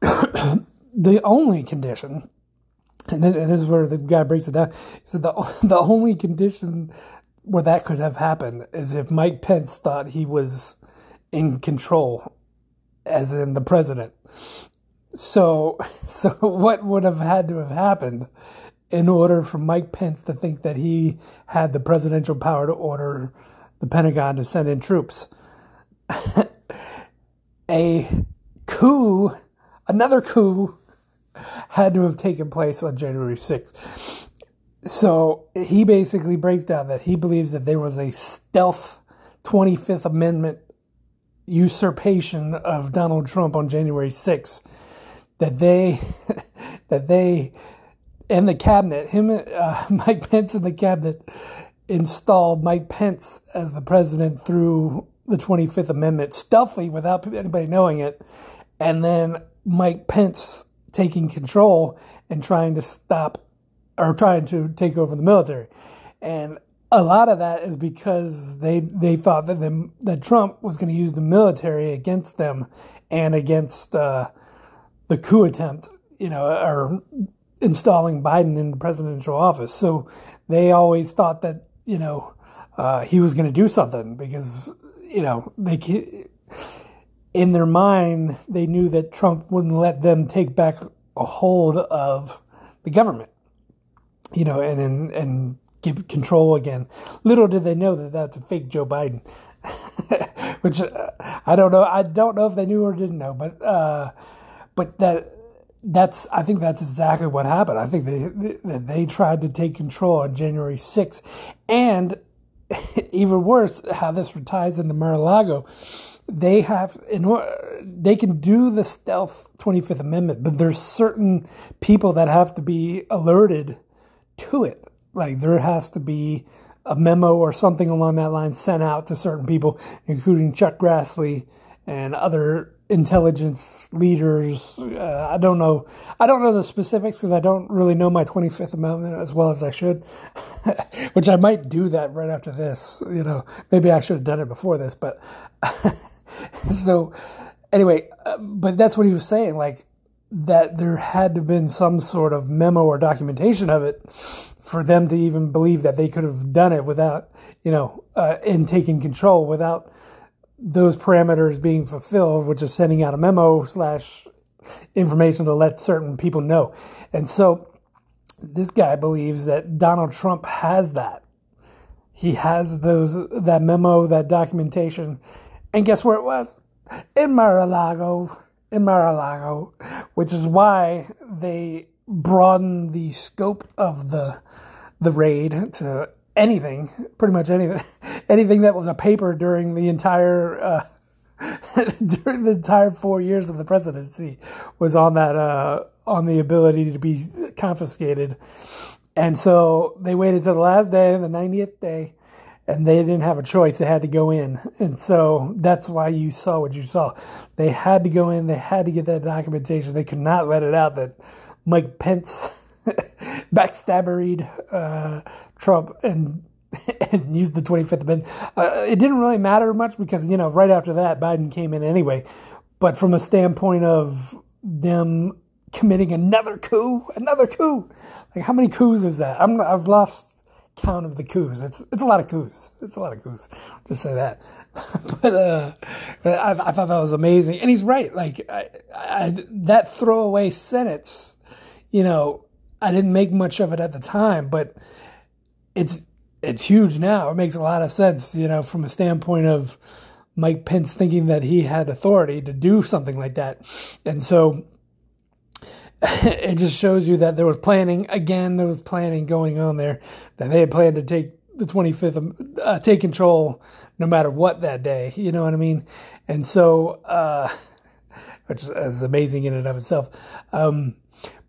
the 0.00 1.20
only 1.22 1.62
condition, 1.62 2.28
and 3.10 3.22
this 3.22 3.60
is 3.60 3.66
where 3.66 3.86
the 3.86 3.98
guy 3.98 4.24
breaks 4.24 4.48
it 4.48 4.52
down. 4.52 4.72
Said 5.04 5.22
the 5.22 5.32
the 5.62 5.78
only 5.78 6.14
condition 6.14 6.90
where 7.42 7.62
that 7.62 7.84
could 7.84 7.98
have 7.98 8.16
happened 8.16 8.66
is 8.72 8.94
if 8.94 9.10
Mike 9.10 9.42
Pence 9.42 9.78
thought 9.78 10.08
he 10.08 10.26
was 10.26 10.76
in 11.32 11.60
control, 11.60 12.34
as 13.04 13.32
in 13.32 13.54
the 13.54 13.60
president. 13.60 14.12
So, 15.14 15.76
so 16.06 16.30
what 16.40 16.84
would 16.84 17.04
have 17.04 17.18
had 17.18 17.48
to 17.48 17.56
have 17.56 17.70
happened 17.70 18.28
in 18.90 19.08
order 19.08 19.42
for 19.42 19.58
Mike 19.58 19.92
Pence 19.92 20.22
to 20.22 20.32
think 20.32 20.62
that 20.62 20.76
he 20.76 21.18
had 21.46 21.74
the 21.74 21.80
presidential 21.80 22.34
power 22.34 22.66
to 22.66 22.72
order 22.72 23.32
the 23.80 23.86
Pentagon 23.86 24.36
to 24.36 24.44
send 24.44 24.68
in 24.68 24.80
troops? 24.80 25.28
a 27.70 28.08
coup, 28.66 29.30
another 29.86 30.20
coup, 30.20 30.78
had 31.70 31.94
to 31.94 32.02
have 32.02 32.16
taken 32.16 32.50
place 32.50 32.82
on 32.82 32.96
January 32.96 33.34
6th. 33.34 34.28
So 34.84 35.46
he 35.54 35.84
basically 35.84 36.36
breaks 36.36 36.64
down 36.64 36.88
that 36.88 37.02
he 37.02 37.16
believes 37.16 37.52
that 37.52 37.64
there 37.64 37.78
was 37.78 37.98
a 37.98 38.10
stealth 38.10 38.98
25th 39.44 40.04
Amendment 40.04 40.58
usurpation 41.46 42.54
of 42.54 42.92
Donald 42.92 43.26
Trump 43.26 43.56
on 43.56 43.68
January 43.68 44.10
6th 44.10 44.62
that 45.38 45.58
they 45.58 45.98
that 46.88 47.08
they 47.08 47.52
and 48.30 48.48
the 48.48 48.54
cabinet, 48.54 49.08
him, 49.08 49.30
uh, 49.30 49.86
Mike 49.90 50.28
Pence 50.30 50.54
and 50.54 50.64
the 50.64 50.72
cabinet 50.72 51.26
installed 51.88 52.62
Mike 52.62 52.88
Pence 52.88 53.40
as 53.54 53.72
the 53.72 53.80
president 53.80 54.40
through 54.40 55.06
the 55.28 55.36
25th 55.36 55.90
Amendment, 55.90 56.34
stealthily 56.34 56.88
without 56.88 57.26
anybody 57.32 57.66
knowing 57.66 57.98
it, 57.98 58.20
and 58.80 59.04
then 59.04 59.42
Mike 59.64 60.08
Pence 60.08 60.64
taking 60.92 61.28
control 61.28 61.98
and 62.30 62.42
trying 62.42 62.74
to 62.74 62.82
stop 62.82 63.46
or 63.96 64.14
trying 64.14 64.44
to 64.46 64.68
take 64.68 64.96
over 64.96 65.14
the 65.14 65.22
military. 65.22 65.66
And 66.22 66.58
a 66.90 67.02
lot 67.02 67.28
of 67.28 67.38
that 67.38 67.62
is 67.62 67.76
because 67.76 68.58
they 68.60 68.80
they 68.80 69.16
thought 69.16 69.46
that 69.46 69.90
that 70.00 70.22
Trump 70.22 70.62
was 70.62 70.76
going 70.76 70.88
to 70.88 70.98
use 70.98 71.14
the 71.14 71.20
military 71.20 71.92
against 71.92 72.38
them 72.38 72.66
and 73.10 73.34
against 73.34 73.94
uh, 73.94 74.30
the 75.08 75.18
coup 75.18 75.44
attempt, 75.44 75.88
you 76.18 76.30
know, 76.30 76.46
or 76.46 77.02
installing 77.60 78.22
Biden 78.22 78.56
in 78.58 78.70
the 78.70 78.76
presidential 78.76 79.34
office. 79.34 79.74
So 79.74 80.08
they 80.48 80.72
always 80.72 81.12
thought 81.12 81.42
that, 81.42 81.64
you 81.84 81.98
know, 81.98 82.34
uh, 82.76 83.04
he 83.04 83.20
was 83.20 83.34
going 83.34 83.46
to 83.46 83.52
do 83.52 83.68
something 83.68 84.16
because, 84.16 84.70
you 85.08 85.22
know, 85.22 85.52
they 85.58 86.26
in 87.34 87.52
their 87.52 87.66
mind 87.66 88.36
they 88.48 88.66
knew 88.66 88.88
that 88.88 89.12
Trump 89.12 89.50
wouldn't 89.50 89.74
let 89.74 90.02
them 90.02 90.26
take 90.26 90.54
back 90.54 90.76
a 91.16 91.24
hold 91.24 91.76
of 91.76 92.42
the 92.84 92.90
government, 92.90 93.30
you 94.32 94.44
know, 94.44 94.60
and 94.60 94.80
and 94.80 95.10
and 95.12 95.58
give 95.82 96.08
control 96.08 96.54
again. 96.54 96.86
Little 97.24 97.48
did 97.48 97.64
they 97.64 97.74
know 97.74 97.94
that 97.96 98.12
that's 98.12 98.36
a 98.36 98.40
fake 98.40 98.68
Joe 98.68 98.86
Biden, 98.86 99.26
which 100.60 100.80
uh, 100.80 101.10
I 101.46 101.56
don't 101.56 101.72
know. 101.72 101.84
I 101.84 102.02
don't 102.02 102.34
know 102.34 102.46
if 102.46 102.54
they 102.54 102.66
knew 102.66 102.84
or 102.84 102.92
didn't 102.92 103.18
know, 103.18 103.34
but. 103.34 103.60
Uh, 103.62 104.12
but 104.78 104.96
that 105.00 105.26
that's 105.82 106.28
I 106.30 106.44
think 106.44 106.60
that's 106.60 106.80
exactly 106.80 107.26
what 107.26 107.46
happened. 107.46 107.80
I 107.80 107.86
think 107.86 108.04
they 108.04 108.28
they, 108.28 108.78
they 108.78 109.06
tried 109.06 109.40
to 109.40 109.48
take 109.48 109.74
control 109.74 110.20
on 110.20 110.36
January 110.36 110.76
6th, 110.76 111.20
and 111.68 112.14
even 113.12 113.44
worse, 113.44 113.80
how 113.92 114.12
this 114.12 114.34
ties 114.44 114.78
into 114.78 114.94
Mar-a-Lago. 114.94 115.66
They 116.30 116.60
have 116.60 116.98
in 117.10 117.24
they 117.80 118.14
can 118.14 118.38
do 118.38 118.70
the 118.70 118.84
stealth 118.84 119.48
25th 119.58 120.00
Amendment, 120.00 120.42
but 120.42 120.58
there's 120.58 120.78
certain 120.78 121.46
people 121.80 122.12
that 122.12 122.28
have 122.28 122.54
to 122.56 122.62
be 122.62 123.04
alerted 123.10 123.78
to 124.36 124.64
it. 124.64 124.84
Like 125.14 125.40
there 125.40 125.58
has 125.58 125.88
to 125.90 126.00
be 126.00 126.46
a 126.84 126.94
memo 126.94 127.34
or 127.34 127.52
something 127.52 127.88
along 127.88 128.16
that 128.16 128.30
line 128.30 128.52
sent 128.52 128.82
out 128.82 129.06
to 129.06 129.16
certain 129.16 129.46
people, 129.46 129.80
including 130.06 130.52
Chuck 130.52 130.78
Grassley 130.78 131.46
and 131.86 132.14
other 132.14 132.74
intelligence 132.88 133.88
leaders. 133.92 134.78
Uh, 134.78 135.28
I 135.30 135.38
don't 135.38 135.58
know. 135.58 135.86
I 136.18 136.26
don't 136.26 136.42
know 136.42 136.52
the 136.52 136.64
specifics 136.64 137.18
because 137.18 137.32
I 137.32 137.40
don't 137.40 137.70
really 137.70 137.94
know 137.94 138.10
my 138.10 138.24
25th 138.24 138.74
Amendment 138.74 139.20
as 139.20 139.34
well 139.34 139.50
as 139.50 139.62
I 139.62 139.70
should, 139.70 140.04
which 141.12 141.28
I 141.28 141.36
might 141.36 141.68
do 141.68 141.88
that 141.90 142.12
right 142.14 142.30
after 142.30 142.50
this. 142.50 143.02
You 143.06 143.24
know, 143.24 143.44
maybe 143.70 143.90
I 143.90 144.00
should 144.00 144.16
have 144.16 144.24
done 144.24 144.40
it 144.40 144.48
before 144.48 144.78
this, 144.78 144.94
but 144.94 145.22
so 146.70 147.12
anyway, 147.72 148.08
uh, 148.24 148.38
but 148.38 148.76
that's 148.76 148.96
what 148.96 149.06
he 149.06 149.12
was 149.12 149.26
saying. 149.26 149.56
Like 149.56 149.84
that 150.30 150.76
there 150.78 150.96
had 150.96 151.34
to 151.34 151.40
have 151.40 151.46
been 151.46 151.68
some 151.68 152.00
sort 152.00 152.32
of 152.32 152.50
memo 152.50 152.84
or 152.84 152.98
documentation 152.98 153.70
of 153.70 153.82
it 153.82 154.02
for 154.10 154.84
them 154.84 155.08
to 155.08 155.16
even 155.16 155.50
believe 155.50 155.82
that 155.82 155.96
they 155.96 156.08
could 156.08 156.24
have 156.24 156.52
done 156.52 156.72
it 156.72 156.84
without, 156.84 157.30
you 157.64 157.72
know, 157.72 158.04
uh, 158.14 158.36
in 158.44 158.66
taking 158.66 159.00
control 159.00 159.46
without 159.46 159.90
those 160.58 160.96
parameters 160.96 161.60
being 161.60 161.86
fulfilled, 161.86 162.46
which 162.46 162.62
is 162.62 162.74
sending 162.74 163.02
out 163.02 163.14
a 163.14 163.16
memo 163.16 163.64
slash 163.64 164.26
information 164.94 165.44
to 165.44 165.54
let 165.54 165.78
certain 165.78 166.16
people 166.16 166.40
know. 166.40 166.74
And 167.12 167.28
so 167.28 167.72
this 168.42 168.70
guy 168.70 168.96
believes 168.96 169.46
that 169.46 169.78
Donald 169.78 170.12
Trump 170.12 170.44
has 170.46 170.94
that. 170.94 171.22
He 172.12 172.32
has 172.32 172.80
those 172.80 173.14
that 173.30 173.62
memo, 173.62 174.06
that 174.08 174.28
documentation. 174.28 175.20
And 175.72 175.86
guess 175.86 176.04
where 176.04 176.16
it 176.16 176.24
was? 176.24 176.60
In 177.14 177.34
Mar-a-Lago. 177.34 178.36
In 178.70 178.84
Mar-a-Lago, 178.84 179.72
which 180.12 180.30
is 180.32 180.46
why 180.46 181.08
they 181.26 181.88
broadened 182.06 182.92
the 182.92 183.12
scope 183.12 183.66
of 183.78 184.10
the 184.10 184.42
the 185.00 185.10
raid 185.10 185.72
to 185.74 186.10
anything, 186.38 186.88
pretty 187.18 187.32
much 187.32 187.50
anything, 187.50 187.80
anything 188.28 188.62
that 188.62 188.74
was 188.74 188.86
a 188.86 188.94
paper 188.94 189.34
during 189.34 189.74
the 189.74 189.88
entire 189.88 190.60
uh, 190.60 190.86
during 192.06 192.44
the 192.44 192.52
entire 192.52 192.90
four 192.90 193.20
years 193.20 193.48
of 193.48 193.58
the 193.58 193.64
presidency 193.64 194.38
was 194.78 194.96
on 194.96 195.14
that 195.14 195.36
uh, 195.36 195.84
on 196.06 196.24
the 196.24 196.38
ability 196.38 196.90
to 196.92 196.98
be 196.98 197.22
confiscated, 197.56 198.36
and 199.16 199.36
so 199.36 199.98
they 200.00 200.14
waited 200.14 200.44
till 200.44 200.54
the 200.54 200.60
last 200.60 200.90
day, 200.90 201.12
the 201.16 201.28
90th 201.28 201.80
day, 201.80 202.14
and 202.66 202.86
they 202.86 202.96
didn't 203.02 203.22
have 203.22 203.38
a 203.38 203.42
choice. 203.42 203.78
They 203.78 203.86
had 203.86 204.02
to 204.02 204.08
go 204.08 204.30
in, 204.30 204.58
and 204.78 204.98
so 204.98 205.54
that's 205.56 205.88
why 205.88 206.08
you 206.08 206.30
saw 206.30 206.60
what 206.60 206.72
you 206.72 206.84
saw. 206.84 207.12
They 207.56 207.70
had 207.70 208.04
to 208.04 208.10
go 208.10 208.30
in. 208.30 208.46
They 208.46 208.56
had 208.56 208.86
to 208.86 208.92
get 208.92 209.06
that 209.06 209.22
documentation. 209.22 209.92
They 209.92 210.04
could 210.04 210.18
not 210.18 210.48
let 210.48 210.62
it 210.62 210.74
out 210.74 210.94
that 210.96 211.16
Mike 211.66 211.98
Pence 211.98 212.50
backstabbered 213.54 214.48
uh, 214.72 215.22
Trump 215.58 215.96
and 216.02 216.44
and 217.12 217.34
used 217.34 217.54
the 217.54 217.62
25th 217.62 218.02
Amendment. 218.02 218.26
Uh, 218.56 218.84
it 218.86 218.98
didn't 218.98 219.18
really 219.18 219.38
matter 219.38 219.72
much 219.72 219.96
because, 219.96 220.28
you 220.28 220.36
know, 220.36 220.48
right 220.48 220.70
after 220.70 220.92
that, 220.94 221.20
Biden 221.20 221.50
came 221.50 221.72
in 221.72 221.82
anyway. 221.82 222.24
But 222.78 222.96
from 222.96 223.14
a 223.14 223.20
standpoint 223.20 223.84
of 223.84 224.34
them 224.62 225.38
committing 225.72 226.12
another 226.12 226.58
coup, 226.58 227.06
another 227.16 227.46
coup, 227.46 227.90
like 228.34 228.44
how 228.44 228.52
many 228.52 228.68
coups 228.68 229.02
is 229.02 229.18
that? 229.18 229.40
I'm, 229.40 229.60
I've 229.60 229.88
lost 229.88 230.38
count 230.76 231.04
of 231.04 231.16
the 231.16 231.24
coups. 231.24 231.60
It's 231.60 231.84
it's 231.92 232.02
a 232.02 232.06
lot 232.06 232.20
of 232.20 232.28
coups. 232.28 232.70
It's 232.80 232.96
a 232.96 233.00
lot 233.00 233.12
of 233.12 233.22
coups. 233.22 233.48
Just 233.88 234.02
say 234.02 234.14
that. 234.14 234.40
but 235.22 235.34
uh, 235.34 235.72
I, 236.24 236.50
I, 236.52 236.72
thought 236.72 236.86
that 236.86 237.00
was 237.00 237.12
amazing, 237.12 237.58
and 237.60 237.68
he's 237.68 237.82
right. 237.82 238.14
Like 238.14 238.40
I, 238.48 238.68
I, 238.94 239.44
that 239.50 239.96
throwaway 239.96 240.50
sentence, 240.50 241.36
you 241.90 242.04
know, 242.04 242.44
I 242.80 242.92
didn't 242.92 243.12
make 243.12 243.32
much 243.32 243.60
of 243.60 243.72
it 243.72 243.80
at 243.80 243.92
the 243.92 244.00
time, 244.00 244.48
but 244.48 244.76
it's 245.74 245.98
it's 246.42 246.62
huge 246.62 246.98
now. 246.98 247.30
It 247.30 247.34
makes 247.34 247.54
a 247.54 247.60
lot 247.60 247.82
of 247.82 247.90
sense, 247.90 248.34
you 248.34 248.46
know, 248.46 248.62
from 248.62 248.84
a 248.84 248.88
standpoint 248.88 249.46
of 249.46 249.76
Mike 250.36 250.64
Pence 250.64 250.94
thinking 250.94 251.26
that 251.26 251.42
he 251.42 251.62
had 251.62 251.88
authority 251.88 252.40
to 252.42 252.52
do 252.52 252.82
something 252.82 253.18
like 253.18 253.34
that. 253.34 253.62
And 254.04 254.22
so 254.22 254.64
it 256.02 256.56
just 256.56 256.76
shows 256.76 257.08
you 257.08 257.16
that 257.18 257.36
there 257.36 257.46
was 257.46 257.56
planning. 257.56 258.06
Again, 258.08 258.56
there 258.56 258.68
was 258.68 258.80
planning 258.80 259.26
going 259.26 259.58
on 259.58 259.76
there, 259.76 260.00
that 260.36 260.50
they 260.50 260.60
had 260.60 260.70
planned 260.70 260.94
to 260.94 261.02
take 261.02 261.32
the 261.56 261.64
25th, 261.64 262.60
uh, 262.62 262.78
take 262.78 263.00
control 263.00 263.60
no 263.98 264.06
matter 264.06 264.30
what 264.30 264.60
that 264.60 264.84
day. 264.84 265.12
You 265.16 265.32
know 265.32 265.42
what 265.42 265.54
I 265.54 265.56
mean? 265.56 265.84
And 266.28 266.46
so, 266.46 267.00
uh, 267.04 267.48
which 268.46 268.62
is 268.62 269.02
amazing 269.02 269.42
in 269.44 269.54
and 269.54 269.66
of 269.66 269.76
itself. 269.76 270.08
Um, 270.52 270.94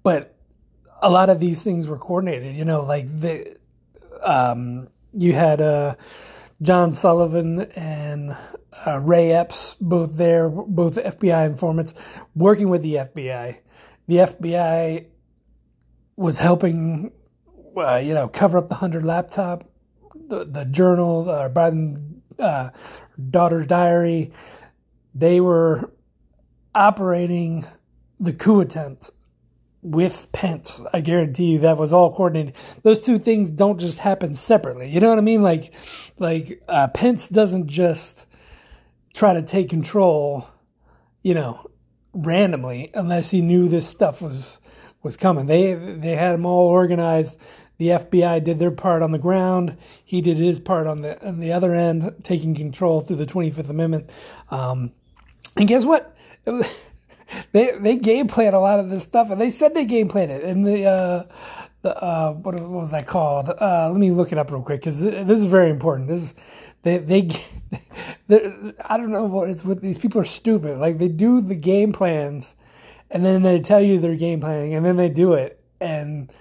but 0.02 0.36
a 1.02 1.10
lot 1.10 1.30
of 1.30 1.40
these 1.40 1.64
things 1.64 1.88
were 1.88 1.98
coordinated, 1.98 2.56
you 2.56 2.66
know, 2.66 2.82
like 2.82 3.08
the, 3.20 3.58
um, 4.22 4.88
you 5.14 5.34
had 5.34 5.62
uh, 5.62 5.96
John 6.62 6.92
Sullivan 6.92 7.62
and 7.72 8.36
uh, 8.86 9.00
Ray 9.00 9.32
Epps, 9.32 9.76
both 9.80 10.16
there, 10.16 10.50
both 10.50 10.96
FBI 10.96 11.46
informants, 11.46 11.94
working 12.36 12.70
with 12.70 12.82
the 12.82 12.96
FBI. 12.96 13.58
The 14.08 14.16
FBI 14.16 15.06
was 16.16 16.40
helping, 16.40 17.12
uh, 17.78 17.98
you 17.98 18.14
know, 18.14 18.28
cover 18.28 18.58
up 18.58 18.68
the 18.68 18.76
Hunter 18.76 19.02
laptop, 19.02 19.70
the, 20.28 20.46
the 20.46 20.66
journal, 20.66 21.30
uh, 21.30 21.50
Biden 21.50 22.22
uh, 22.38 22.70
daughter's 23.30 23.68
diary. 23.68 24.32
They 25.16 25.40
were 25.40 25.92
operating 26.76 27.66
the 28.20 28.34
coup 28.34 28.60
attempt 28.60 29.12
with 29.82 30.32
Pence. 30.32 30.82
I 30.94 31.02
guarantee 31.02 31.46
you 31.46 31.60
that 31.60 31.78
was 31.78 31.94
all 31.94 32.14
coordinated. 32.14 32.56
Those 32.84 33.02
two 33.02 33.18
things 33.18 33.50
don't 33.50 33.80
just 33.80 33.98
happen 33.98 34.36
separately. 34.36 34.90
You 34.90 35.00
know 35.00 35.10
what 35.10 35.18
I 35.18 35.22
mean? 35.22 35.42
Like, 35.42 35.74
like 36.18 36.62
uh, 36.68 36.88
Pence 36.90 37.30
doesn't 37.30 37.68
just 37.68 38.26
try 39.14 39.34
to 39.34 39.42
take 39.42 39.70
control, 39.70 40.48
you 41.24 41.34
know, 41.34 41.70
randomly 42.14 42.90
unless 42.94 43.32
he 43.32 43.42
knew 43.42 43.68
this 43.70 43.88
stuff 43.88 44.22
was 44.22 44.60
was 45.02 45.16
coming. 45.16 45.46
They 45.46 45.74
they 45.74 46.16
had 46.16 46.34
them 46.34 46.46
all 46.46 46.68
organized. 46.68 47.38
The 47.78 47.88
FBI 47.90 48.44
did 48.44 48.60
their 48.60 48.72
part 48.72 49.02
on 49.02 49.14
the 49.14 49.20
ground. 49.20 49.78
He 50.04 50.20
did 50.20 50.36
his 50.36 50.60
part 50.60 50.88
on 50.88 51.02
the 51.02 51.26
on 51.26 51.40
the 51.40 51.54
other 51.54 51.74
end, 51.74 52.16
taking 52.24 52.54
control 52.54 53.02
through 53.02 53.16
the 53.16 53.26
Twenty 53.26 53.52
Fifth 53.52 53.70
Amendment. 53.70 54.10
Um, 54.50 54.92
and 55.56 55.68
guess 55.68 55.86
what? 55.86 56.16
They 57.52 57.72
they 57.80 57.96
game 57.96 58.28
plan 58.28 58.54
a 58.54 58.60
lot 58.60 58.80
of 58.80 58.90
this 58.90 59.04
stuff, 59.04 59.30
and 59.30 59.40
they 59.40 59.52
said 59.52 59.74
they 59.74 59.86
game 59.86 60.08
planned 60.08 60.32
it. 60.32 60.44
And 60.44 60.66
the 60.66 60.86
uh, 60.86 61.24
the 61.82 62.04
uh, 62.04 62.34
what, 62.34 62.60
what 62.60 62.70
was 62.70 62.92
that 62.92 63.08
called? 63.08 63.50
Uh, 63.50 63.90
let 63.90 64.00
me 64.00 64.12
look 64.12 64.32
it 64.32 64.38
up 64.38 64.52
real 64.52 64.62
quick 64.62 64.82
because 64.82 65.00
this 65.00 65.38
is 65.38 65.46
very 65.46 65.70
important. 65.70 66.08
This 66.08 66.24
is 66.24 66.36
they 66.84 66.98
they, 66.98 67.30
I 68.86 68.98
don't 68.98 69.12
know 69.12 69.26
what 69.26 69.50
it's 69.50 69.64
with 69.64 69.82
these 69.82 69.98
people 69.98 70.22
are 70.22 70.26
stupid. 70.26 70.78
Like 70.80 70.98
they 70.98 71.08
do 71.08 71.42
the 71.42 71.56
game 71.56 71.94
plans, 71.94 72.56
and 73.10 73.24
then 73.24 73.44
they 73.44 73.60
tell 73.60 73.82
you 73.82 74.00
they're 74.00 74.16
game 74.16 74.42
planning, 74.42 74.76
and 74.76 74.86
then 74.86 74.98
they 74.98 75.10
do 75.10 75.34
it, 75.34 75.62
and 75.80 76.32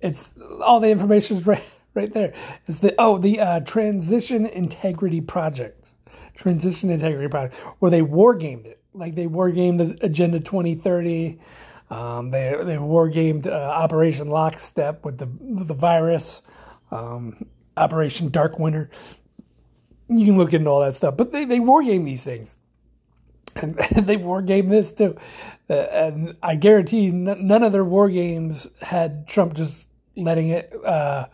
it's 0.00 0.28
all 0.62 0.80
the 0.80 0.90
information 0.90 1.38
is 1.38 1.46
right 1.46 1.64
right 1.94 2.12
there. 2.12 2.32
It's 2.66 2.80
the 2.80 2.94
oh 2.98 3.18
the 3.18 3.40
uh, 3.40 3.60
transition 3.60 4.46
integrity 4.46 5.20
project, 5.20 5.90
transition 6.34 6.90
integrity 6.90 7.28
project, 7.28 7.54
where 7.78 7.90
they 7.90 8.02
war 8.02 8.34
gamed 8.34 8.66
it 8.66 8.79
like 8.94 9.14
they 9.14 9.26
war 9.26 9.50
gamed 9.50 9.80
the 9.80 10.04
Agenda 10.04 10.40
2030. 10.40 11.38
Um, 11.90 12.30
they 12.30 12.54
they 12.62 12.78
war 12.78 13.08
gamed 13.08 13.46
uh, 13.46 13.50
Operation 13.50 14.28
Lockstep 14.28 15.04
with 15.04 15.18
the 15.18 15.28
the 15.64 15.74
virus, 15.74 16.42
um, 16.90 17.44
Operation 17.76 18.30
Dark 18.30 18.58
Winter. 18.58 18.90
You 20.08 20.26
can 20.26 20.38
look 20.38 20.52
into 20.52 20.70
all 20.70 20.80
that 20.80 20.94
stuff, 20.94 21.16
but 21.16 21.32
they 21.32 21.44
they 21.44 21.60
war 21.60 21.82
game 21.82 22.04
these 22.04 22.24
things, 22.24 22.58
and, 23.56 23.74
they 23.96 24.16
war 24.16 24.42
game 24.42 24.68
this 24.68 24.92
too. 24.92 25.16
Uh, 25.68 25.74
and 25.74 26.36
I 26.42 26.56
guarantee 26.56 27.10
none 27.10 27.62
of 27.62 27.72
their 27.72 27.84
war 27.84 28.08
games 28.08 28.66
had 28.82 29.26
Trump 29.28 29.54
just 29.54 29.88
letting 30.16 30.50
it 30.50 30.72
uh, 30.84 31.26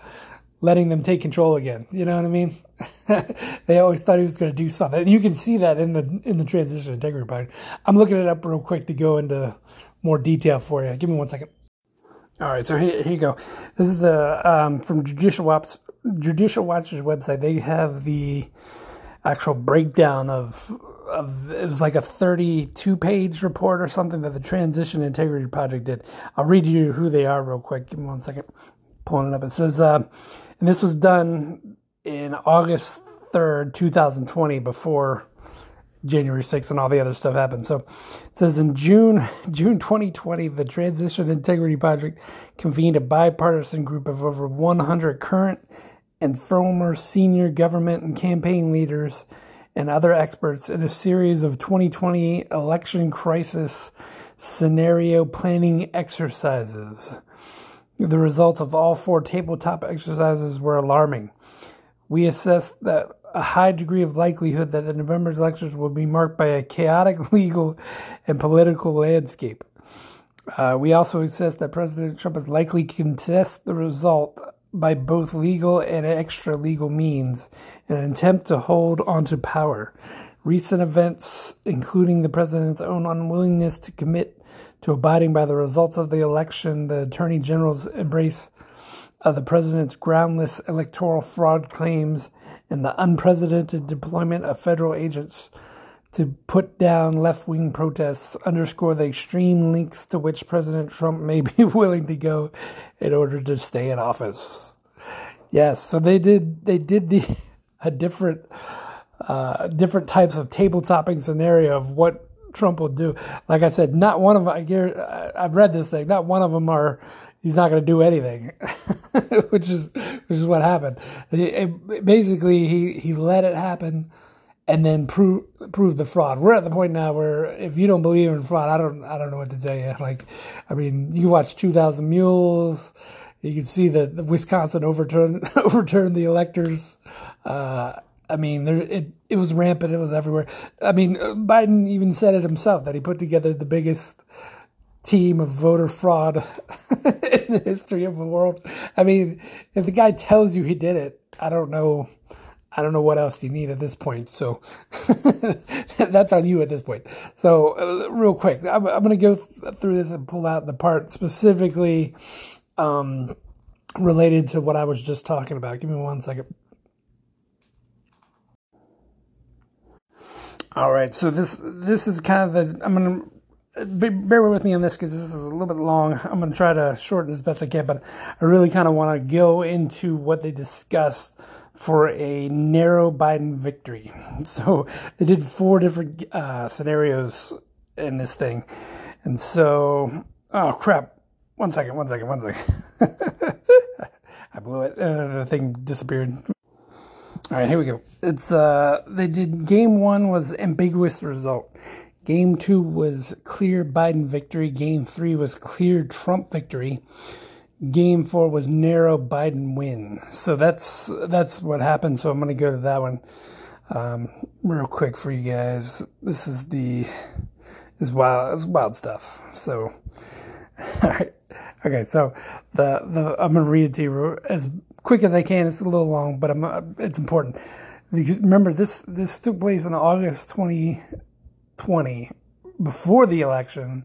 letting 0.60 0.88
them 0.88 1.02
take 1.02 1.20
control 1.20 1.56
again. 1.56 1.86
You 1.90 2.04
know 2.04 2.16
what 2.16 2.24
I 2.24 2.28
mean? 2.28 2.56
they 3.66 3.78
always 3.78 4.02
thought 4.02 4.18
he 4.18 4.24
was 4.24 4.36
going 4.36 4.50
to 4.50 4.56
do 4.56 4.68
something. 4.68 5.00
And 5.00 5.10
you 5.10 5.20
can 5.20 5.34
see 5.34 5.56
that 5.58 5.78
in 5.78 5.92
the 5.92 6.20
in 6.24 6.36
the 6.36 6.44
transition 6.44 6.94
integrity 6.94 7.26
part. 7.26 7.50
I'm 7.84 7.96
looking 7.96 8.16
it 8.16 8.28
up 8.28 8.44
real 8.44 8.60
quick 8.60 8.86
to 8.88 8.94
go 8.94 9.18
into 9.18 9.56
more 10.02 10.18
detail 10.18 10.58
for 10.58 10.84
you. 10.84 10.94
Give 10.96 11.08
me 11.08 11.16
one 11.16 11.28
second. 11.28 11.48
All 12.38 12.48
right, 12.48 12.66
so 12.66 12.76
here, 12.76 13.02
here 13.02 13.12
you 13.12 13.18
go. 13.18 13.36
This 13.76 13.88
is 13.88 13.98
the 13.98 14.46
um, 14.48 14.80
from 14.80 15.04
Judicial 15.04 15.46
Watch, 15.46 15.76
Judicial 16.18 16.66
Watch's 16.66 17.00
website. 17.00 17.40
They 17.40 17.54
have 17.54 18.04
the 18.04 18.48
actual 19.24 19.54
breakdown 19.54 20.28
of 20.28 20.70
of 21.08 21.50
it 21.50 21.66
was 21.68 21.80
like 21.80 21.94
a 21.94 22.02
32 22.02 22.96
page 22.96 23.42
report 23.42 23.80
or 23.80 23.88
something 23.88 24.22
that 24.22 24.34
the 24.34 24.40
Transition 24.40 25.02
Integrity 25.02 25.46
Project 25.46 25.84
did. 25.84 26.04
I'll 26.36 26.44
read 26.44 26.66
you 26.66 26.92
who 26.92 27.08
they 27.08 27.26
are 27.26 27.42
real 27.42 27.60
quick. 27.60 27.88
Give 27.88 27.98
me 27.98 28.06
one 28.06 28.18
second. 28.18 28.44
Pulling 29.04 29.28
it 29.28 29.34
up. 29.34 29.44
It 29.44 29.50
says, 29.50 29.80
uh, 29.80 30.02
and 30.58 30.68
this 30.68 30.82
was 30.82 30.94
done 30.94 31.75
in 32.06 32.34
August 32.34 33.00
3rd, 33.34 33.74
2020, 33.74 34.60
before 34.60 35.26
January 36.04 36.42
6th 36.42 36.70
and 36.70 36.78
all 36.78 36.88
the 36.88 37.00
other 37.00 37.12
stuff 37.12 37.34
happened. 37.34 37.66
So 37.66 37.78
it 37.78 38.36
says 38.36 38.58
in 38.58 38.76
June 38.76 39.26
June 39.50 39.78
2020, 39.78 40.48
the 40.48 40.64
Transition 40.64 41.28
Integrity 41.28 41.76
Project 41.76 42.18
convened 42.56 42.96
a 42.96 43.00
bipartisan 43.00 43.84
group 43.84 44.06
of 44.06 44.22
over 44.22 44.46
100 44.46 45.20
current 45.20 45.58
and 46.20 46.40
former 46.40 46.94
senior 46.94 47.50
government 47.50 48.04
and 48.04 48.16
campaign 48.16 48.72
leaders 48.72 49.26
and 49.74 49.90
other 49.90 50.12
experts 50.12 50.70
in 50.70 50.82
a 50.82 50.88
series 50.88 51.42
of 51.42 51.58
2020 51.58 52.46
election 52.50 53.10
crisis 53.10 53.90
scenario 54.36 55.24
planning 55.24 55.90
exercises. 55.94 57.12
The 57.98 58.18
results 58.18 58.60
of 58.60 58.74
all 58.74 58.94
four 58.94 59.20
tabletop 59.20 59.82
exercises 59.82 60.60
were 60.60 60.76
alarming. 60.76 61.30
We 62.08 62.26
assess 62.26 62.72
that 62.82 63.08
a 63.34 63.42
high 63.42 63.72
degree 63.72 64.02
of 64.02 64.16
likelihood 64.16 64.72
that 64.72 64.86
the 64.86 64.94
November's 64.94 65.38
elections 65.38 65.76
will 65.76 65.90
be 65.90 66.06
marked 66.06 66.38
by 66.38 66.46
a 66.46 66.62
chaotic 66.62 67.32
legal 67.32 67.78
and 68.26 68.40
political 68.40 68.94
landscape. 68.94 69.64
Uh, 70.56 70.76
we 70.78 70.92
also 70.92 71.20
assess 71.22 71.56
that 71.56 71.72
President 71.72 72.18
Trump 72.18 72.36
is 72.36 72.48
likely 72.48 72.84
to 72.84 72.94
contest 72.94 73.64
the 73.64 73.74
result 73.74 74.40
by 74.72 74.94
both 74.94 75.34
legal 75.34 75.80
and 75.80 76.06
extra 76.06 76.56
legal 76.56 76.88
means 76.88 77.48
in 77.88 77.96
an 77.96 78.12
attempt 78.12 78.46
to 78.46 78.58
hold 78.58 79.00
onto 79.02 79.36
power. 79.36 79.92
Recent 80.44 80.80
events, 80.80 81.56
including 81.64 82.22
the 82.22 82.28
president's 82.28 82.80
own 82.80 83.06
unwillingness 83.06 83.78
to 83.80 83.92
commit 83.92 84.40
to 84.82 84.92
abiding 84.92 85.32
by 85.32 85.44
the 85.44 85.56
results 85.56 85.96
of 85.96 86.10
the 86.10 86.20
election, 86.20 86.86
the 86.86 87.02
attorney 87.02 87.38
general's 87.38 87.86
embrace 87.88 88.50
of 89.26 89.34
the 89.34 89.42
president's 89.42 89.96
groundless 89.96 90.60
electoral 90.68 91.20
fraud 91.20 91.68
claims, 91.68 92.30
and 92.70 92.84
the 92.84 92.94
unprecedented 93.02 93.88
deployment 93.88 94.44
of 94.44 94.60
federal 94.60 94.94
agents 94.94 95.50
to 96.12 96.26
put 96.46 96.78
down 96.78 97.12
left 97.12 97.48
wing 97.48 97.72
protests 97.72 98.36
underscore 98.46 98.94
the 98.94 99.04
extreme 99.04 99.72
lengths 99.72 100.06
to 100.06 100.16
which 100.16 100.46
President 100.46 100.90
Trump 100.92 101.20
may 101.20 101.40
be 101.40 101.64
willing 101.64 102.06
to 102.06 102.14
go 102.14 102.52
in 103.00 103.12
order 103.12 103.40
to 103.40 103.58
stay 103.58 103.90
in 103.90 103.98
office. 103.98 104.76
Yes, 105.50 105.82
so 105.82 105.98
they 105.98 106.20
did 106.20 106.64
they 106.64 106.78
did 106.78 107.10
the 107.10 107.36
a 107.80 107.90
different 107.90 108.42
uh, 109.20 109.66
different 109.66 110.08
types 110.08 110.36
of 110.36 110.50
table 110.50 110.82
topping 110.82 111.18
scenario 111.18 111.76
of 111.76 111.90
what 111.90 112.30
Trump 112.52 112.78
will 112.78 112.88
do. 112.88 113.16
Like 113.48 113.62
I 113.62 113.70
said, 113.70 113.92
not 113.92 114.20
one 114.20 114.36
of 114.36 114.46
I 114.46 114.60
I've 115.36 115.56
read 115.56 115.72
this 115.72 115.90
thing. 115.90 116.06
Not 116.06 116.26
one 116.26 116.42
of 116.42 116.52
them 116.52 116.68
are 116.68 117.00
he's 117.40 117.54
not 117.54 117.70
going 117.70 117.82
to 117.82 117.86
do 117.86 118.02
anything, 118.02 118.52
which 119.50 119.70
is 119.70 119.88
which 119.94 120.38
is 120.38 120.44
what 120.44 120.62
happened. 120.62 120.98
It, 121.30 121.40
it, 121.40 122.04
basically, 122.04 122.68
he 122.68 122.94
he 122.94 123.14
let 123.14 123.44
it 123.44 123.54
happen 123.54 124.10
and 124.68 124.84
then 124.84 125.06
prove 125.06 125.44
prove 125.72 125.96
the 125.96 126.04
fraud. 126.04 126.38
We're 126.38 126.54
at 126.54 126.64
the 126.64 126.70
point 126.70 126.92
now 126.92 127.12
where 127.12 127.46
if 127.46 127.76
you 127.78 127.86
don't 127.86 128.02
believe 128.02 128.30
in 128.30 128.42
fraud, 128.42 128.68
I 128.68 128.78
don't 128.78 129.04
I 129.04 129.18
don't 129.18 129.30
know 129.30 129.38
what 129.38 129.50
to 129.50 129.60
tell 129.60 129.76
you. 129.76 129.94
Like, 130.00 130.24
I 130.68 130.74
mean, 130.74 131.14
you 131.14 131.28
watch 131.28 131.56
Two 131.56 131.72
Thousand 131.72 132.08
Mules, 132.08 132.92
you 133.42 133.54
can 133.54 133.64
see 133.64 133.88
that 133.88 134.14
Wisconsin 134.14 134.84
overturned 134.84 135.48
overturned 135.56 136.16
the 136.16 136.24
electors. 136.24 136.98
Uh, 137.44 137.94
I 138.28 138.36
mean, 138.36 138.64
there, 138.64 138.78
it 138.78 139.12
it 139.28 139.36
was 139.36 139.54
rampant. 139.54 139.92
It 139.92 139.98
was 139.98 140.12
everywhere. 140.12 140.46
I 140.82 140.92
mean, 140.92 141.16
Biden 141.16 141.88
even 141.88 142.12
said 142.12 142.34
it 142.34 142.42
himself 142.42 142.84
that 142.84 142.94
he 142.94 143.00
put 143.00 143.18
together 143.18 143.52
the 143.52 143.64
biggest 143.64 144.24
team 145.06 145.40
of 145.40 145.48
voter 145.48 145.88
fraud 145.88 146.36
in 146.90 147.52
the 147.52 147.62
history 147.64 148.04
of 148.04 148.16
the 148.16 148.24
world. 148.24 148.60
I 148.96 149.04
mean, 149.04 149.40
if 149.74 149.86
the 149.86 149.92
guy 149.92 150.10
tells 150.10 150.56
you 150.56 150.64
he 150.64 150.74
did 150.74 150.96
it, 150.96 151.20
I 151.38 151.48
don't 151.48 151.70
know 151.70 152.08
I 152.76 152.82
don't 152.82 152.92
know 152.92 153.00
what 153.00 153.16
else 153.16 153.42
you 153.42 153.48
need 153.48 153.70
at 153.70 153.80
this 153.80 153.94
point. 153.94 154.28
So 154.28 154.60
that's 155.96 156.32
on 156.32 156.44
you 156.44 156.60
at 156.60 156.68
this 156.68 156.82
point. 156.82 157.06
So, 157.34 157.78
uh, 157.78 158.10
real 158.10 158.34
quick, 158.34 158.60
I'm, 158.64 158.86
I'm 158.86 159.02
going 159.02 159.10
to 159.10 159.16
go 159.16 159.36
th- 159.36 159.76
through 159.76 159.94
this 159.94 160.10
and 160.10 160.28
pull 160.28 160.46
out 160.46 160.66
the 160.66 160.74
part 160.74 161.10
specifically 161.10 162.14
um, 162.76 163.34
related 163.98 164.48
to 164.48 164.60
what 164.60 164.76
I 164.76 164.84
was 164.84 165.00
just 165.00 165.24
talking 165.24 165.56
about. 165.56 165.80
Give 165.80 165.88
me 165.88 165.96
one 165.96 166.20
second. 166.20 166.54
All 170.72 170.92
right, 170.92 171.14
so 171.14 171.30
this 171.30 171.62
this 171.64 172.06
is 172.06 172.20
kind 172.20 172.50
of 172.50 172.52
the 172.52 172.84
I'm 172.84 172.92
gonna 172.92 173.22
bear 173.84 174.48
with 174.48 174.64
me 174.64 174.72
on 174.72 174.80
this 174.80 174.94
because 174.94 175.12
this 175.12 175.22
is 175.22 175.34
a 175.34 175.48
little 175.48 175.66
bit 175.66 175.76
long. 175.76 176.18
I'm 176.24 176.40
gonna 176.40 176.54
try 176.54 176.72
to 176.72 176.96
shorten 177.00 177.32
as 177.32 177.42
best 177.42 177.62
I 177.62 177.66
can, 177.66 177.86
but 177.86 178.02
I 178.40 178.44
really 178.44 178.70
kind 178.70 178.88
of 178.88 178.94
want 178.94 179.20
to 179.20 179.36
go 179.36 179.62
into 179.62 180.16
what 180.16 180.42
they 180.42 180.50
discussed 180.50 181.36
for 181.74 182.08
a 182.08 182.48
narrow 182.48 183.10
Biden 183.10 183.56
victory. 183.56 184.12
So 184.44 184.86
they 185.16 185.24
did 185.24 185.42
four 185.42 185.78
different 185.78 186.24
uh, 186.32 186.68
scenarios 186.68 187.52
in 187.96 188.18
this 188.18 188.34
thing. 188.34 188.64
And 189.24 189.38
so, 189.38 190.24
oh 190.52 190.72
crap. 190.72 191.14
One 191.56 191.72
second, 191.72 191.96
one 191.96 192.06
second, 192.06 192.28
one 192.28 192.40
second. 192.40 192.84
I 194.52 194.60
blew 194.60 194.82
it. 194.82 194.98
Uh, 194.98 195.38
the 195.38 195.46
thing 195.46 195.72
disappeared. 195.72 196.36
All 197.50 197.58
right, 197.58 197.68
here 197.68 197.78
we 197.78 197.84
go. 197.84 198.02
It's 198.22 198.52
uh, 198.52 199.02
they 199.06 199.26
did 199.26 199.66
game 199.66 200.00
one 200.00 200.28
was 200.28 200.52
ambiguous 200.54 201.22
result. 201.22 201.74
Game 202.26 202.56
two 202.56 202.82
was 202.82 203.34
clear 203.44 203.84
Biden 203.84 204.26
victory. 204.26 204.68
Game 204.68 205.06
three 205.06 205.34
was 205.34 205.54
clear 205.54 206.04
Trump 206.04 206.52
victory 206.52 207.00
game 207.90 208.24
four 208.24 208.48
was 208.48 208.66
narrow 208.66 209.18
Biden 209.18 209.74
win. 209.74 210.20
So 210.30 210.56
that's 210.56 211.10
that's 211.28 211.62
what 211.62 211.80
happened. 211.80 212.18
So 212.18 212.30
I'm 212.30 212.38
going 212.38 212.48
to 212.48 212.54
go 212.54 212.70
to 212.70 212.78
that 212.78 213.00
one 213.00 213.20
um, 213.90 214.28
real 214.62 214.86
quick 214.86 215.16
for 215.16 215.30
you 215.30 215.50
guys. 215.52 216.02
This 216.22 216.48
is 216.48 216.64
the 216.68 217.06
is 218.00 218.12
wild 218.12 218.58
is 218.58 218.66
wild 218.66 218.96
stuff. 218.96 219.40
So 219.52 219.92
all 221.02 221.10
right, 221.10 221.34
okay. 221.84 222.04
So 222.04 222.34
the 222.74 223.02
the 223.04 223.36
I'm 223.38 223.52
going 223.52 223.64
to 223.64 223.70
read 223.70 223.86
it 223.86 223.94
to 223.94 224.02
you 224.02 224.38
as 224.48 224.68
quick 225.02 225.22
as 225.22 225.34
I 225.34 225.42
can. 225.42 225.66
It's 225.66 225.80
a 225.80 225.84
little 225.84 226.08
long, 226.08 226.38
but 226.38 226.50
I'm 226.50 226.64
uh, 226.64 226.80
it's 226.98 227.18
important. 227.18 227.58
Remember 228.12 228.72
this 228.72 229.02
this 229.06 229.38
took 229.38 229.60
place 229.60 229.84
in 229.84 229.92
August 229.92 230.54
2020 231.76 232.30
before 232.82 233.26
the 233.26 233.40
election 233.40 234.04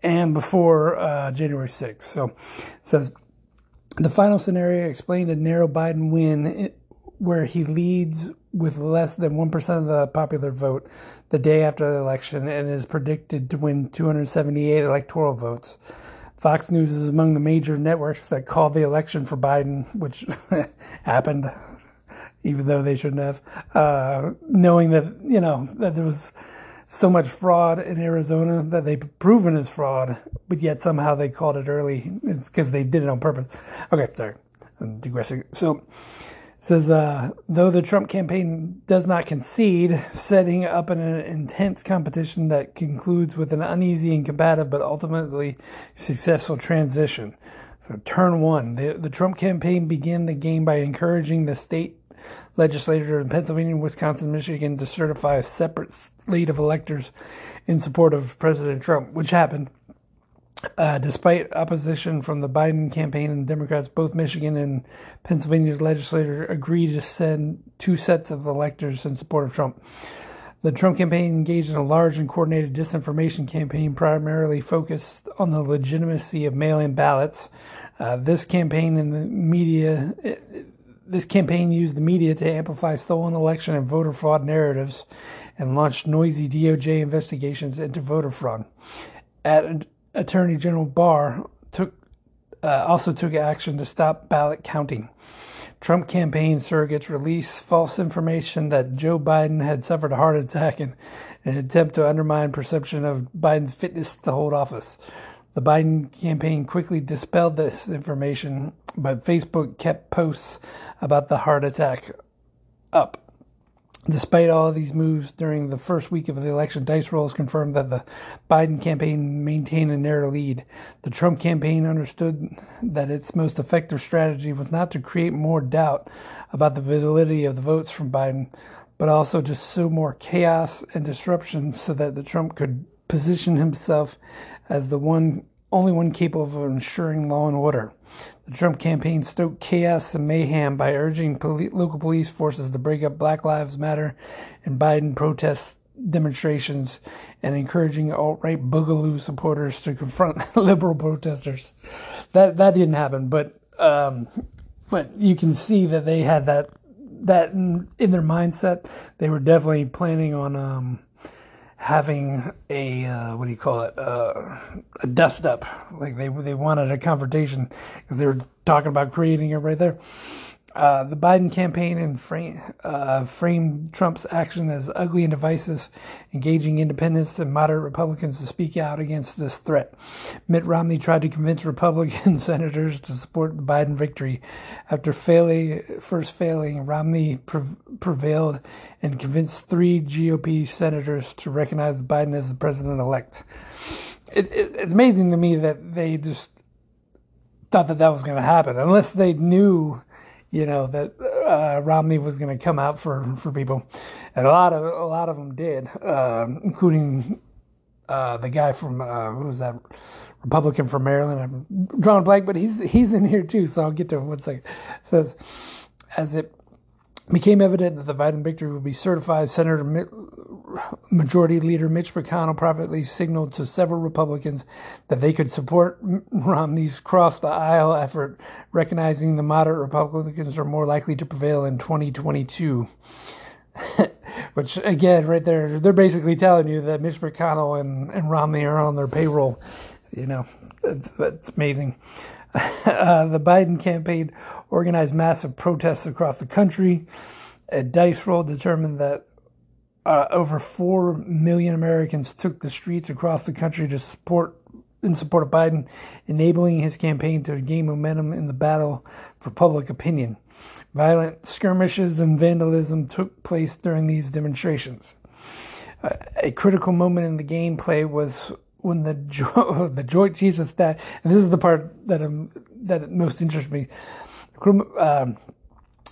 and 0.00 0.32
before 0.32 0.98
uh, 0.98 1.30
January 1.32 1.68
6th. 1.68 2.02
So 2.02 2.34
says 2.82 3.12
the 3.96 4.10
final 4.10 4.38
scenario 4.38 4.88
explained 4.88 5.30
a 5.30 5.36
narrow 5.36 5.68
Biden 5.68 6.10
win 6.10 6.72
where 7.18 7.44
he 7.44 7.64
leads 7.64 8.30
with 8.52 8.78
less 8.78 9.16
than 9.16 9.32
1% 9.32 9.78
of 9.78 9.86
the 9.86 10.06
popular 10.06 10.50
vote 10.50 10.88
the 11.30 11.38
day 11.38 11.62
after 11.62 11.92
the 11.92 11.98
election 11.98 12.48
and 12.48 12.68
is 12.68 12.86
predicted 12.86 13.50
to 13.50 13.58
win 13.58 13.90
278 13.90 14.84
electoral 14.84 15.34
votes. 15.34 15.78
Fox 16.38 16.70
News 16.70 16.92
is 16.92 17.08
among 17.08 17.34
the 17.34 17.40
major 17.40 17.76
networks 17.76 18.28
that 18.28 18.46
called 18.46 18.72
the 18.72 18.82
election 18.82 19.26
for 19.26 19.36
Biden, 19.36 19.92
which 19.94 20.24
happened, 21.02 21.50
even 22.44 22.68
though 22.68 22.80
they 22.80 22.94
shouldn't 22.94 23.20
have, 23.20 23.42
uh, 23.74 24.30
knowing 24.48 24.90
that, 24.90 25.16
you 25.24 25.40
know, 25.40 25.68
that 25.78 25.96
there 25.96 26.04
was 26.04 26.32
so 26.88 27.10
much 27.10 27.28
fraud 27.28 27.78
in 27.78 28.00
Arizona 28.00 28.62
that 28.62 28.86
they've 28.86 29.18
proven 29.18 29.56
is 29.56 29.68
fraud, 29.68 30.16
but 30.48 30.60
yet 30.60 30.80
somehow 30.80 31.14
they 31.14 31.28
called 31.28 31.58
it 31.58 31.68
early. 31.68 32.10
It's 32.22 32.48
because 32.48 32.72
they 32.72 32.82
did 32.82 33.02
it 33.02 33.08
on 33.10 33.20
purpose. 33.20 33.56
Okay, 33.92 34.08
sorry, 34.14 34.34
I'm 34.80 34.98
digressing. 34.98 35.44
So 35.52 35.82
says 36.60 36.90
uh, 36.90 37.30
though 37.48 37.70
the 37.70 37.82
Trump 37.82 38.08
campaign 38.08 38.82
does 38.86 39.06
not 39.06 39.26
concede, 39.26 40.02
setting 40.12 40.64
up 40.64 40.90
an, 40.90 40.98
an 40.98 41.20
intense 41.20 41.82
competition 41.82 42.48
that 42.48 42.74
concludes 42.74 43.36
with 43.36 43.52
an 43.52 43.62
uneasy 43.62 44.14
and 44.14 44.26
combative 44.26 44.68
but 44.68 44.82
ultimately 44.82 45.56
successful 45.94 46.56
transition. 46.56 47.36
So 47.80 48.00
turn 48.04 48.40
one, 48.40 48.74
the 48.74 48.94
the 48.94 49.10
Trump 49.10 49.36
campaign 49.36 49.86
began 49.86 50.26
the 50.26 50.34
game 50.34 50.64
by 50.64 50.76
encouraging 50.76 51.44
the 51.44 51.54
state 51.54 51.97
legislature 52.58 53.20
in 53.20 53.28
Pennsylvania, 53.28 53.76
Wisconsin, 53.76 54.32
Michigan 54.32 54.76
to 54.76 54.84
certify 54.84 55.36
a 55.36 55.42
separate 55.42 55.92
slate 55.92 56.50
of 56.50 56.58
electors 56.58 57.12
in 57.66 57.78
support 57.78 58.12
of 58.12 58.38
President 58.38 58.82
Trump, 58.82 59.12
which 59.12 59.30
happened. 59.30 59.70
Uh, 60.76 60.98
despite 60.98 61.54
opposition 61.54 62.20
from 62.20 62.40
the 62.40 62.48
Biden 62.48 62.90
campaign 62.90 63.30
and 63.30 63.46
Democrats, 63.46 63.88
both 63.88 64.12
Michigan 64.12 64.56
and 64.56 64.84
Pennsylvania's 65.22 65.80
legislature 65.80 66.44
agreed 66.46 66.92
to 66.94 67.00
send 67.00 67.62
two 67.78 67.96
sets 67.96 68.32
of 68.32 68.44
electors 68.44 69.06
in 69.06 69.14
support 69.14 69.44
of 69.44 69.52
Trump. 69.52 69.80
The 70.62 70.72
Trump 70.72 70.98
campaign 70.98 71.26
engaged 71.26 71.70
in 71.70 71.76
a 71.76 71.84
large 71.84 72.18
and 72.18 72.28
coordinated 72.28 72.74
disinformation 72.74 73.46
campaign 73.46 73.94
primarily 73.94 74.60
focused 74.60 75.28
on 75.38 75.52
the 75.52 75.62
legitimacy 75.62 76.44
of 76.46 76.54
mail 76.54 76.80
in 76.80 76.94
ballots. 76.94 77.48
Uh, 78.00 78.16
this 78.16 78.44
campaign 78.44 78.96
and 78.96 79.12
the 79.12 79.20
media 79.20 80.14
this 81.08 81.24
campaign 81.24 81.72
used 81.72 81.96
the 81.96 82.00
media 82.00 82.34
to 82.34 82.48
amplify 82.48 82.94
stolen 82.94 83.34
election 83.34 83.74
and 83.74 83.86
voter 83.86 84.12
fraud 84.12 84.44
narratives 84.44 85.04
and 85.56 85.74
launched 85.74 86.06
noisy 86.06 86.48
DOJ 86.48 87.00
investigations 87.00 87.78
into 87.78 88.00
voter 88.00 88.30
fraud. 88.30 88.64
At 89.44 89.86
Attorney 90.14 90.56
General 90.56 90.84
Barr 90.84 91.48
took 91.72 91.94
uh, 92.62 92.84
also 92.86 93.12
took 93.12 93.34
action 93.34 93.78
to 93.78 93.84
stop 93.84 94.28
ballot 94.28 94.64
counting. 94.64 95.08
Trump 95.80 96.08
campaign 96.08 96.58
surrogates 96.58 97.08
released 97.08 97.62
false 97.62 97.98
information 98.00 98.68
that 98.70 98.96
Joe 98.96 99.18
Biden 99.18 99.62
had 99.62 99.84
suffered 99.84 100.10
a 100.10 100.16
heart 100.16 100.36
attack 100.36 100.80
in 100.80 100.94
an 101.44 101.56
attempt 101.56 101.94
to 101.94 102.08
undermine 102.08 102.50
perception 102.50 103.04
of 103.04 103.28
Biden's 103.38 103.74
fitness 103.74 104.16
to 104.18 104.32
hold 104.32 104.52
office. 104.52 104.98
The 105.58 105.64
Biden 105.64 106.12
campaign 106.12 106.66
quickly 106.66 107.00
dispelled 107.00 107.56
this 107.56 107.88
information, 107.88 108.74
but 108.96 109.24
Facebook 109.24 109.76
kept 109.76 110.08
posts 110.08 110.60
about 111.00 111.26
the 111.26 111.38
heart 111.38 111.64
attack 111.64 112.12
up. 112.92 113.32
Despite 114.08 114.50
all 114.50 114.70
these 114.70 114.94
moves 114.94 115.32
during 115.32 115.70
the 115.70 115.76
first 115.76 116.12
week 116.12 116.28
of 116.28 116.36
the 116.36 116.48
election, 116.48 116.84
dice 116.84 117.10
rolls 117.10 117.32
confirmed 117.32 117.74
that 117.74 117.90
the 117.90 118.04
Biden 118.48 118.80
campaign 118.80 119.44
maintained 119.44 119.90
a 119.90 119.96
narrow 119.96 120.30
lead. 120.30 120.64
The 121.02 121.10
Trump 121.10 121.40
campaign 121.40 121.86
understood 121.86 122.56
that 122.80 123.10
its 123.10 123.34
most 123.34 123.58
effective 123.58 124.00
strategy 124.00 124.52
was 124.52 124.70
not 124.70 124.92
to 124.92 125.00
create 125.00 125.32
more 125.32 125.60
doubt 125.60 126.08
about 126.52 126.76
the 126.76 126.80
validity 126.80 127.44
of 127.44 127.56
the 127.56 127.62
votes 127.62 127.90
from 127.90 128.12
Biden, 128.12 128.48
but 128.96 129.08
also 129.08 129.42
to 129.42 129.56
sow 129.56 129.90
more 129.90 130.14
chaos 130.20 130.84
and 130.94 131.04
disruption 131.04 131.72
so 131.72 131.92
that 131.94 132.14
the 132.14 132.22
Trump 132.22 132.54
could 132.54 132.84
position 133.08 133.56
himself 133.56 134.16
as 134.68 134.88
the 134.88 134.98
one 134.98 135.44
only 135.70 135.92
one 135.92 136.12
capable 136.12 136.44
of 136.44 136.70
ensuring 136.70 137.28
law 137.28 137.48
and 137.48 137.56
order. 137.56 137.92
The 138.46 138.56
Trump 138.56 138.78
campaign 138.78 139.22
stoked 139.22 139.60
chaos 139.60 140.14
and 140.14 140.26
mayhem 140.26 140.76
by 140.76 140.94
urging 140.94 141.38
poli- 141.38 141.68
local 141.68 141.98
police 141.98 142.30
forces 142.30 142.70
to 142.70 142.78
break 142.78 143.02
up 143.02 143.18
Black 143.18 143.44
Lives 143.44 143.76
Matter 143.76 144.16
and 144.64 144.78
Biden 144.80 145.14
protest 145.14 145.76
demonstrations 146.10 147.00
and 147.42 147.54
encouraging 147.54 148.12
alt-right 148.12 148.70
boogaloo 148.70 149.20
supporters 149.20 149.80
to 149.82 149.94
confront 149.94 150.56
liberal 150.56 150.94
protesters. 150.94 151.72
That 152.32 152.56
that 152.56 152.74
didn't 152.74 152.94
happen, 152.94 153.28
but 153.28 153.58
um, 153.78 154.28
but 154.90 155.10
you 155.18 155.36
can 155.36 155.52
see 155.52 155.86
that 155.86 156.04
they 156.04 156.20
had 156.20 156.46
that 156.46 156.70
that 157.20 157.52
in, 157.52 157.88
in 157.98 158.10
their 158.10 158.22
mindset. 158.22 158.86
They 159.18 159.28
were 159.28 159.40
definitely 159.40 159.84
planning 159.84 160.34
on 160.34 160.56
um, 160.56 161.00
having 161.78 162.52
a 162.68 163.06
uh, 163.06 163.36
what 163.36 163.46
do 163.46 163.50
you 163.50 163.56
call 163.56 163.82
it? 163.82 163.98
Uh, 163.98 164.58
a 165.00 165.06
dust 165.06 165.46
up. 165.46 165.64
Like 165.98 166.16
they 166.16 166.28
they 166.28 166.54
wanted 166.54 166.90
a 166.90 166.98
confrontation 166.98 167.70
because 168.02 168.18
they 168.18 168.26
were 168.26 168.38
talking 168.66 168.88
about 168.88 169.12
creating 169.12 169.50
it 169.50 169.56
right 169.56 169.78
there 169.78 169.96
uh, 170.74 171.02
the 171.04 171.16
Biden 171.16 171.50
campaign 171.50 171.96
and 171.96 172.20
frame, 172.20 172.60
uh, 172.84 173.24
framed 173.24 173.92
Trump's 173.92 174.26
action 174.30 174.68
as 174.68 174.90
ugly 174.94 175.24
and 175.24 175.30
divisive, 175.30 175.88
engaging 176.34 176.78
independents 176.78 177.38
and 177.38 177.52
moderate 177.52 177.82
Republicans 177.82 178.38
to 178.40 178.46
speak 178.46 178.76
out 178.76 179.00
against 179.00 179.38
this 179.38 179.58
threat. 179.58 179.94
Mitt 180.46 180.64
Romney 180.64 180.98
tried 180.98 181.22
to 181.22 181.28
convince 181.28 181.64
Republican 181.64 182.38
senators 182.38 183.00
to 183.00 183.12
support 183.12 183.56
the 183.56 183.62
Biden 183.62 183.96
victory. 183.96 184.42
After 184.90 185.12
failing, 185.14 185.82
first 186.00 186.32
failing, 186.32 186.84
Romney 186.84 187.38
pre- 187.38 187.76
prevailed 187.98 188.60
and 189.00 189.18
convinced 189.18 189.68
three 189.68 190.00
GOP 190.00 190.68
senators 190.68 191.32
to 191.34 191.50
recognize 191.50 192.00
Biden 192.00 192.36
as 192.36 192.50
the 192.50 192.54
president 192.54 193.00
elect. 193.00 193.42
It, 194.32 194.52
it, 194.52 194.76
it's 194.76 194.92
amazing 194.92 195.30
to 195.30 195.38
me 195.38 195.56
that 195.56 195.94
they 195.94 196.18
just 196.18 196.50
thought 197.70 197.88
that 197.88 197.98
that 197.98 198.12
was 198.12 198.22
going 198.22 198.36
to 198.36 198.42
happen, 198.42 198.78
unless 198.78 199.12
they 199.12 199.32
knew 199.32 200.02
you 200.50 200.66
know 200.66 200.86
that 200.86 201.14
uh, 201.20 201.80
Romney 201.82 202.18
was 202.18 202.38
going 202.38 202.56
to 202.56 202.62
come 202.62 202.78
out 202.78 202.98
for 202.98 203.34
for 203.36 203.52
people, 203.52 203.86
and 204.34 204.46
a 204.46 204.50
lot 204.50 204.72
of 204.72 204.84
a 204.84 205.06
lot 205.06 205.28
of 205.28 205.36
them 205.36 205.54
did, 205.54 205.88
uh, 206.02 206.46
including 206.62 207.40
uh, 208.08 208.36
the 208.38 208.48
guy 208.48 208.72
from 208.72 209.00
uh, 209.00 209.30
who 209.30 209.46
was 209.46 209.58
that 209.58 209.74
Republican 210.42 210.88
from 210.88 211.04
Maryland. 211.04 211.40
I'm 211.40 212.00
drawing 212.00 212.24
blank, 212.24 212.46
but 212.46 212.56
he's 212.56 212.80
he's 212.90 213.12
in 213.12 213.24
here 213.24 213.42
too, 213.42 213.66
so 213.66 213.82
I'll 213.82 213.90
get 213.90 214.08
to 214.10 214.16
him 214.16 214.28
one 214.28 214.38
second. 214.38 214.62
It 214.64 215.06
says 215.06 215.36
as 216.16 216.34
it 216.34 216.54
became 217.30 217.60
evident 217.60 217.96
that 217.96 218.06
the 218.06 218.14
Biden 218.14 218.42
victory 218.42 218.72
would 218.72 218.84
be 218.84 218.92
certified, 218.92 219.48
Senator 219.48 219.84
Majority 221.10 221.60
Leader 221.60 221.88
Mitch 221.88 222.14
McConnell 222.14 222.56
privately 222.56 223.04
signaled 223.04 223.52
to 223.54 223.66
several 223.66 224.00
Republicans 224.00 224.64
that 225.08 225.20
they 225.20 225.32
could 225.32 225.50
support 225.50 225.98
Romney's 226.02 227.00
cross 227.00 227.38
the 227.38 227.48
aisle 227.48 227.94
effort, 227.94 228.38
recognizing 228.72 229.36
the 229.36 229.42
moderate 229.42 229.78
Republicans 229.78 230.58
are 230.58 230.64
more 230.64 230.86
likely 230.86 231.16
to 231.16 231.26
prevail 231.26 231.64
in 231.64 231.78
2022. 231.78 232.88
Which, 234.54 234.78
again, 234.78 235.26
right 235.26 235.44
there, 235.44 235.78
they're 235.78 235.92
basically 235.92 236.36
telling 236.36 236.68
you 236.68 236.80
that 236.82 237.00
Mitch 237.00 237.20
McConnell 237.20 237.80
and, 237.80 238.10
and 238.10 238.30
Romney 238.30 238.64
are 238.64 238.78
on 238.78 238.96
their 238.96 239.08
payroll. 239.08 239.60
You 240.10 240.26
know, 240.26 240.46
that's, 240.82 241.10
that's 241.12 241.50
amazing. 241.50 241.96
Uh, 242.84 243.26
the 243.26 243.38
Biden 243.38 243.78
campaign 243.78 244.32
organized 244.70 245.14
massive 245.14 245.56
protests 245.56 246.06
across 246.06 246.38
the 246.38 246.46
country. 246.46 247.06
A 247.70 247.82
dice 247.82 248.26
roll 248.26 248.42
determined 248.42 248.98
that 248.98 249.26
uh, 250.06 250.26
over 250.30 250.58
4 250.58 251.14
million 251.14 251.74
Americans 251.74 252.34
took 252.34 252.60
the 252.60 252.70
streets 252.70 253.10
across 253.10 253.44
the 253.44 253.52
country 253.52 253.88
to 253.88 253.98
support 253.98 254.56
in 255.02 255.14
support 255.14 255.44
of 255.44 255.50
Biden, 255.50 255.86
enabling 256.26 256.80
his 256.80 256.96
campaign 256.96 257.44
to 257.44 257.60
gain 257.60 257.86
momentum 257.86 258.32
in 258.32 258.46
the 258.46 258.52
battle 258.52 259.04
for 259.38 259.50
public 259.50 259.88
opinion. 259.88 260.36
Violent 260.92 261.46
skirmishes 261.46 262.18
and 262.18 262.38
vandalism 262.38 263.06
took 263.06 263.42
place 263.44 263.76
during 263.76 264.08
these 264.08 264.30
demonstrations. 264.30 265.14
Uh, 266.02 266.10
a 266.42 266.50
critical 266.50 266.92
moment 266.92 267.26
in 267.26 267.36
the 267.36 267.44
gameplay 267.44 268.08
was 268.08 268.50
when 268.78 269.02
the 269.02 269.14
jo- 269.28 269.90
the 269.92 270.02
Joint 270.02 270.36
Chiefs 270.36 270.58
of 270.58 270.68
Staff, 270.68 271.00
and 271.22 271.32
this 271.32 271.38
is 271.38 271.50
the 271.50 271.58
part 271.58 271.94
that 272.08 272.22
um, 272.22 272.50
that 272.82 273.10
most 273.10 273.40
interests 273.40 273.70
me. 273.70 273.88
Um, 274.66 275.36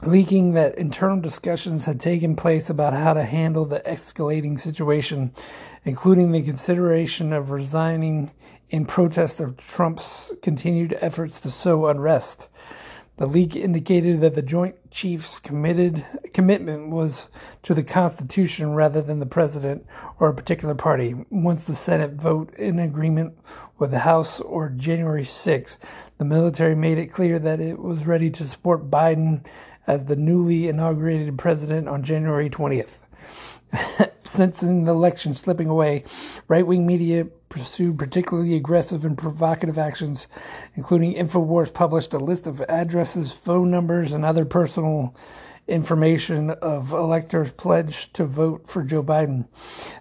leaking 0.02 0.52
that 0.52 0.76
internal 0.76 1.20
discussions 1.20 1.86
had 1.86 2.00
taken 2.00 2.36
place 2.36 2.68
about 2.68 2.92
how 2.92 3.14
to 3.14 3.24
handle 3.24 3.64
the 3.64 3.80
escalating 3.80 4.60
situation, 4.60 5.32
including 5.84 6.32
the 6.32 6.42
consideration 6.42 7.32
of 7.32 7.50
resigning 7.50 8.30
in 8.68 8.84
protest 8.84 9.40
of 9.40 9.56
Trump's 9.56 10.32
continued 10.42 10.96
efforts 11.00 11.40
to 11.40 11.50
sow 11.50 11.86
unrest. 11.86 12.48
The 13.16 13.26
leak 13.26 13.56
indicated 13.56 14.20
that 14.20 14.34
the 14.34 14.42
Joint 14.42 14.90
Chiefs 14.90 15.38
committed 15.38 16.04
commitment 16.34 16.90
was 16.90 17.30
to 17.62 17.72
the 17.72 17.82
Constitution 17.82 18.74
rather 18.74 19.00
than 19.00 19.20
the 19.20 19.26
president 19.26 19.86
or 20.20 20.28
a 20.28 20.34
particular 20.34 20.74
party. 20.74 21.14
Once 21.30 21.64
the 21.64 21.74
Senate 21.74 22.12
vote 22.12 22.54
in 22.56 22.78
agreement 22.78 23.38
with 23.78 23.90
the 23.90 24.00
House 24.00 24.38
or 24.40 24.68
January 24.68 25.24
6, 25.24 25.78
the 26.18 26.24
military 26.24 26.74
made 26.74 26.98
it 26.98 27.12
clear 27.12 27.38
that 27.38 27.60
it 27.60 27.78
was 27.78 28.06
ready 28.06 28.30
to 28.30 28.44
support 28.44 28.90
Biden 28.90 29.44
as 29.86 30.06
the 30.06 30.16
newly 30.16 30.68
inaugurated 30.68 31.38
president 31.38 31.88
on 31.88 32.02
January 32.02 32.50
20th. 32.50 32.98
Since 34.24 34.60
the 34.60 34.68
election 34.68 35.34
slipping 35.34 35.68
away, 35.68 36.04
right 36.48 36.66
wing 36.66 36.86
media 36.86 37.26
pursued 37.48 37.98
particularly 37.98 38.56
aggressive 38.56 39.04
and 39.04 39.16
provocative 39.16 39.78
actions, 39.78 40.26
including 40.74 41.14
InfoWars 41.14 41.72
published 41.72 42.12
a 42.12 42.18
list 42.18 42.46
of 42.46 42.60
addresses, 42.62 43.32
phone 43.32 43.70
numbers, 43.70 44.12
and 44.12 44.24
other 44.24 44.44
personal 44.44 45.14
information 45.68 46.50
of 46.50 46.92
electors 46.92 47.50
pledged 47.52 48.14
to 48.14 48.24
vote 48.24 48.68
for 48.68 48.82
Joe 48.82 49.02
Biden. 49.02 49.46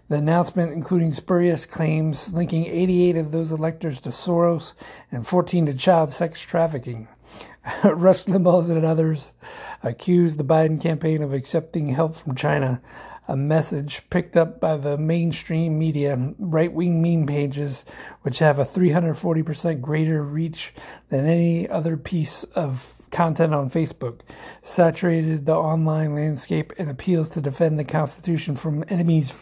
The 0.09 0.17
announcement, 0.17 0.73
including 0.73 1.13
spurious 1.13 1.65
claims 1.65 2.33
linking 2.33 2.65
88 2.65 3.17
of 3.17 3.31
those 3.31 3.51
electors 3.51 3.99
to 4.01 4.09
Soros 4.09 4.73
and 5.11 5.27
14 5.27 5.65
to 5.65 5.73
child 5.73 6.11
sex 6.11 6.41
trafficking. 6.41 7.07
Rush 7.83 8.25
Limbaugh 8.25 8.69
and 8.69 8.85
others 8.85 9.33
accused 9.81 10.37
the 10.37 10.43
Biden 10.43 10.79
campaign 10.79 11.23
of 11.23 11.33
accepting 11.33 11.89
help 11.89 12.15
from 12.15 12.35
China, 12.35 12.81
a 13.27 13.35
message 13.35 14.07
picked 14.11 14.37
up 14.37 14.59
by 14.59 14.77
the 14.77 14.97
mainstream 14.97 15.79
media, 15.79 16.33
right 16.37 16.71
wing 16.71 17.01
meme 17.01 17.25
pages, 17.25 17.83
which 18.21 18.37
have 18.39 18.59
a 18.59 18.65
340% 18.65 19.81
greater 19.81 20.21
reach 20.21 20.73
than 21.09 21.25
any 21.25 21.67
other 21.67 21.97
piece 21.97 22.43
of 22.55 22.94
content 23.11 23.53
on 23.53 23.69
Facebook, 23.69 24.21
saturated 24.61 25.45
the 25.45 25.55
online 25.55 26.15
landscape 26.15 26.73
and 26.77 26.89
appeals 26.89 27.29
to 27.29 27.41
defend 27.41 27.79
the 27.79 27.83
Constitution 27.83 28.55
from 28.55 28.83
enemies 28.87 29.33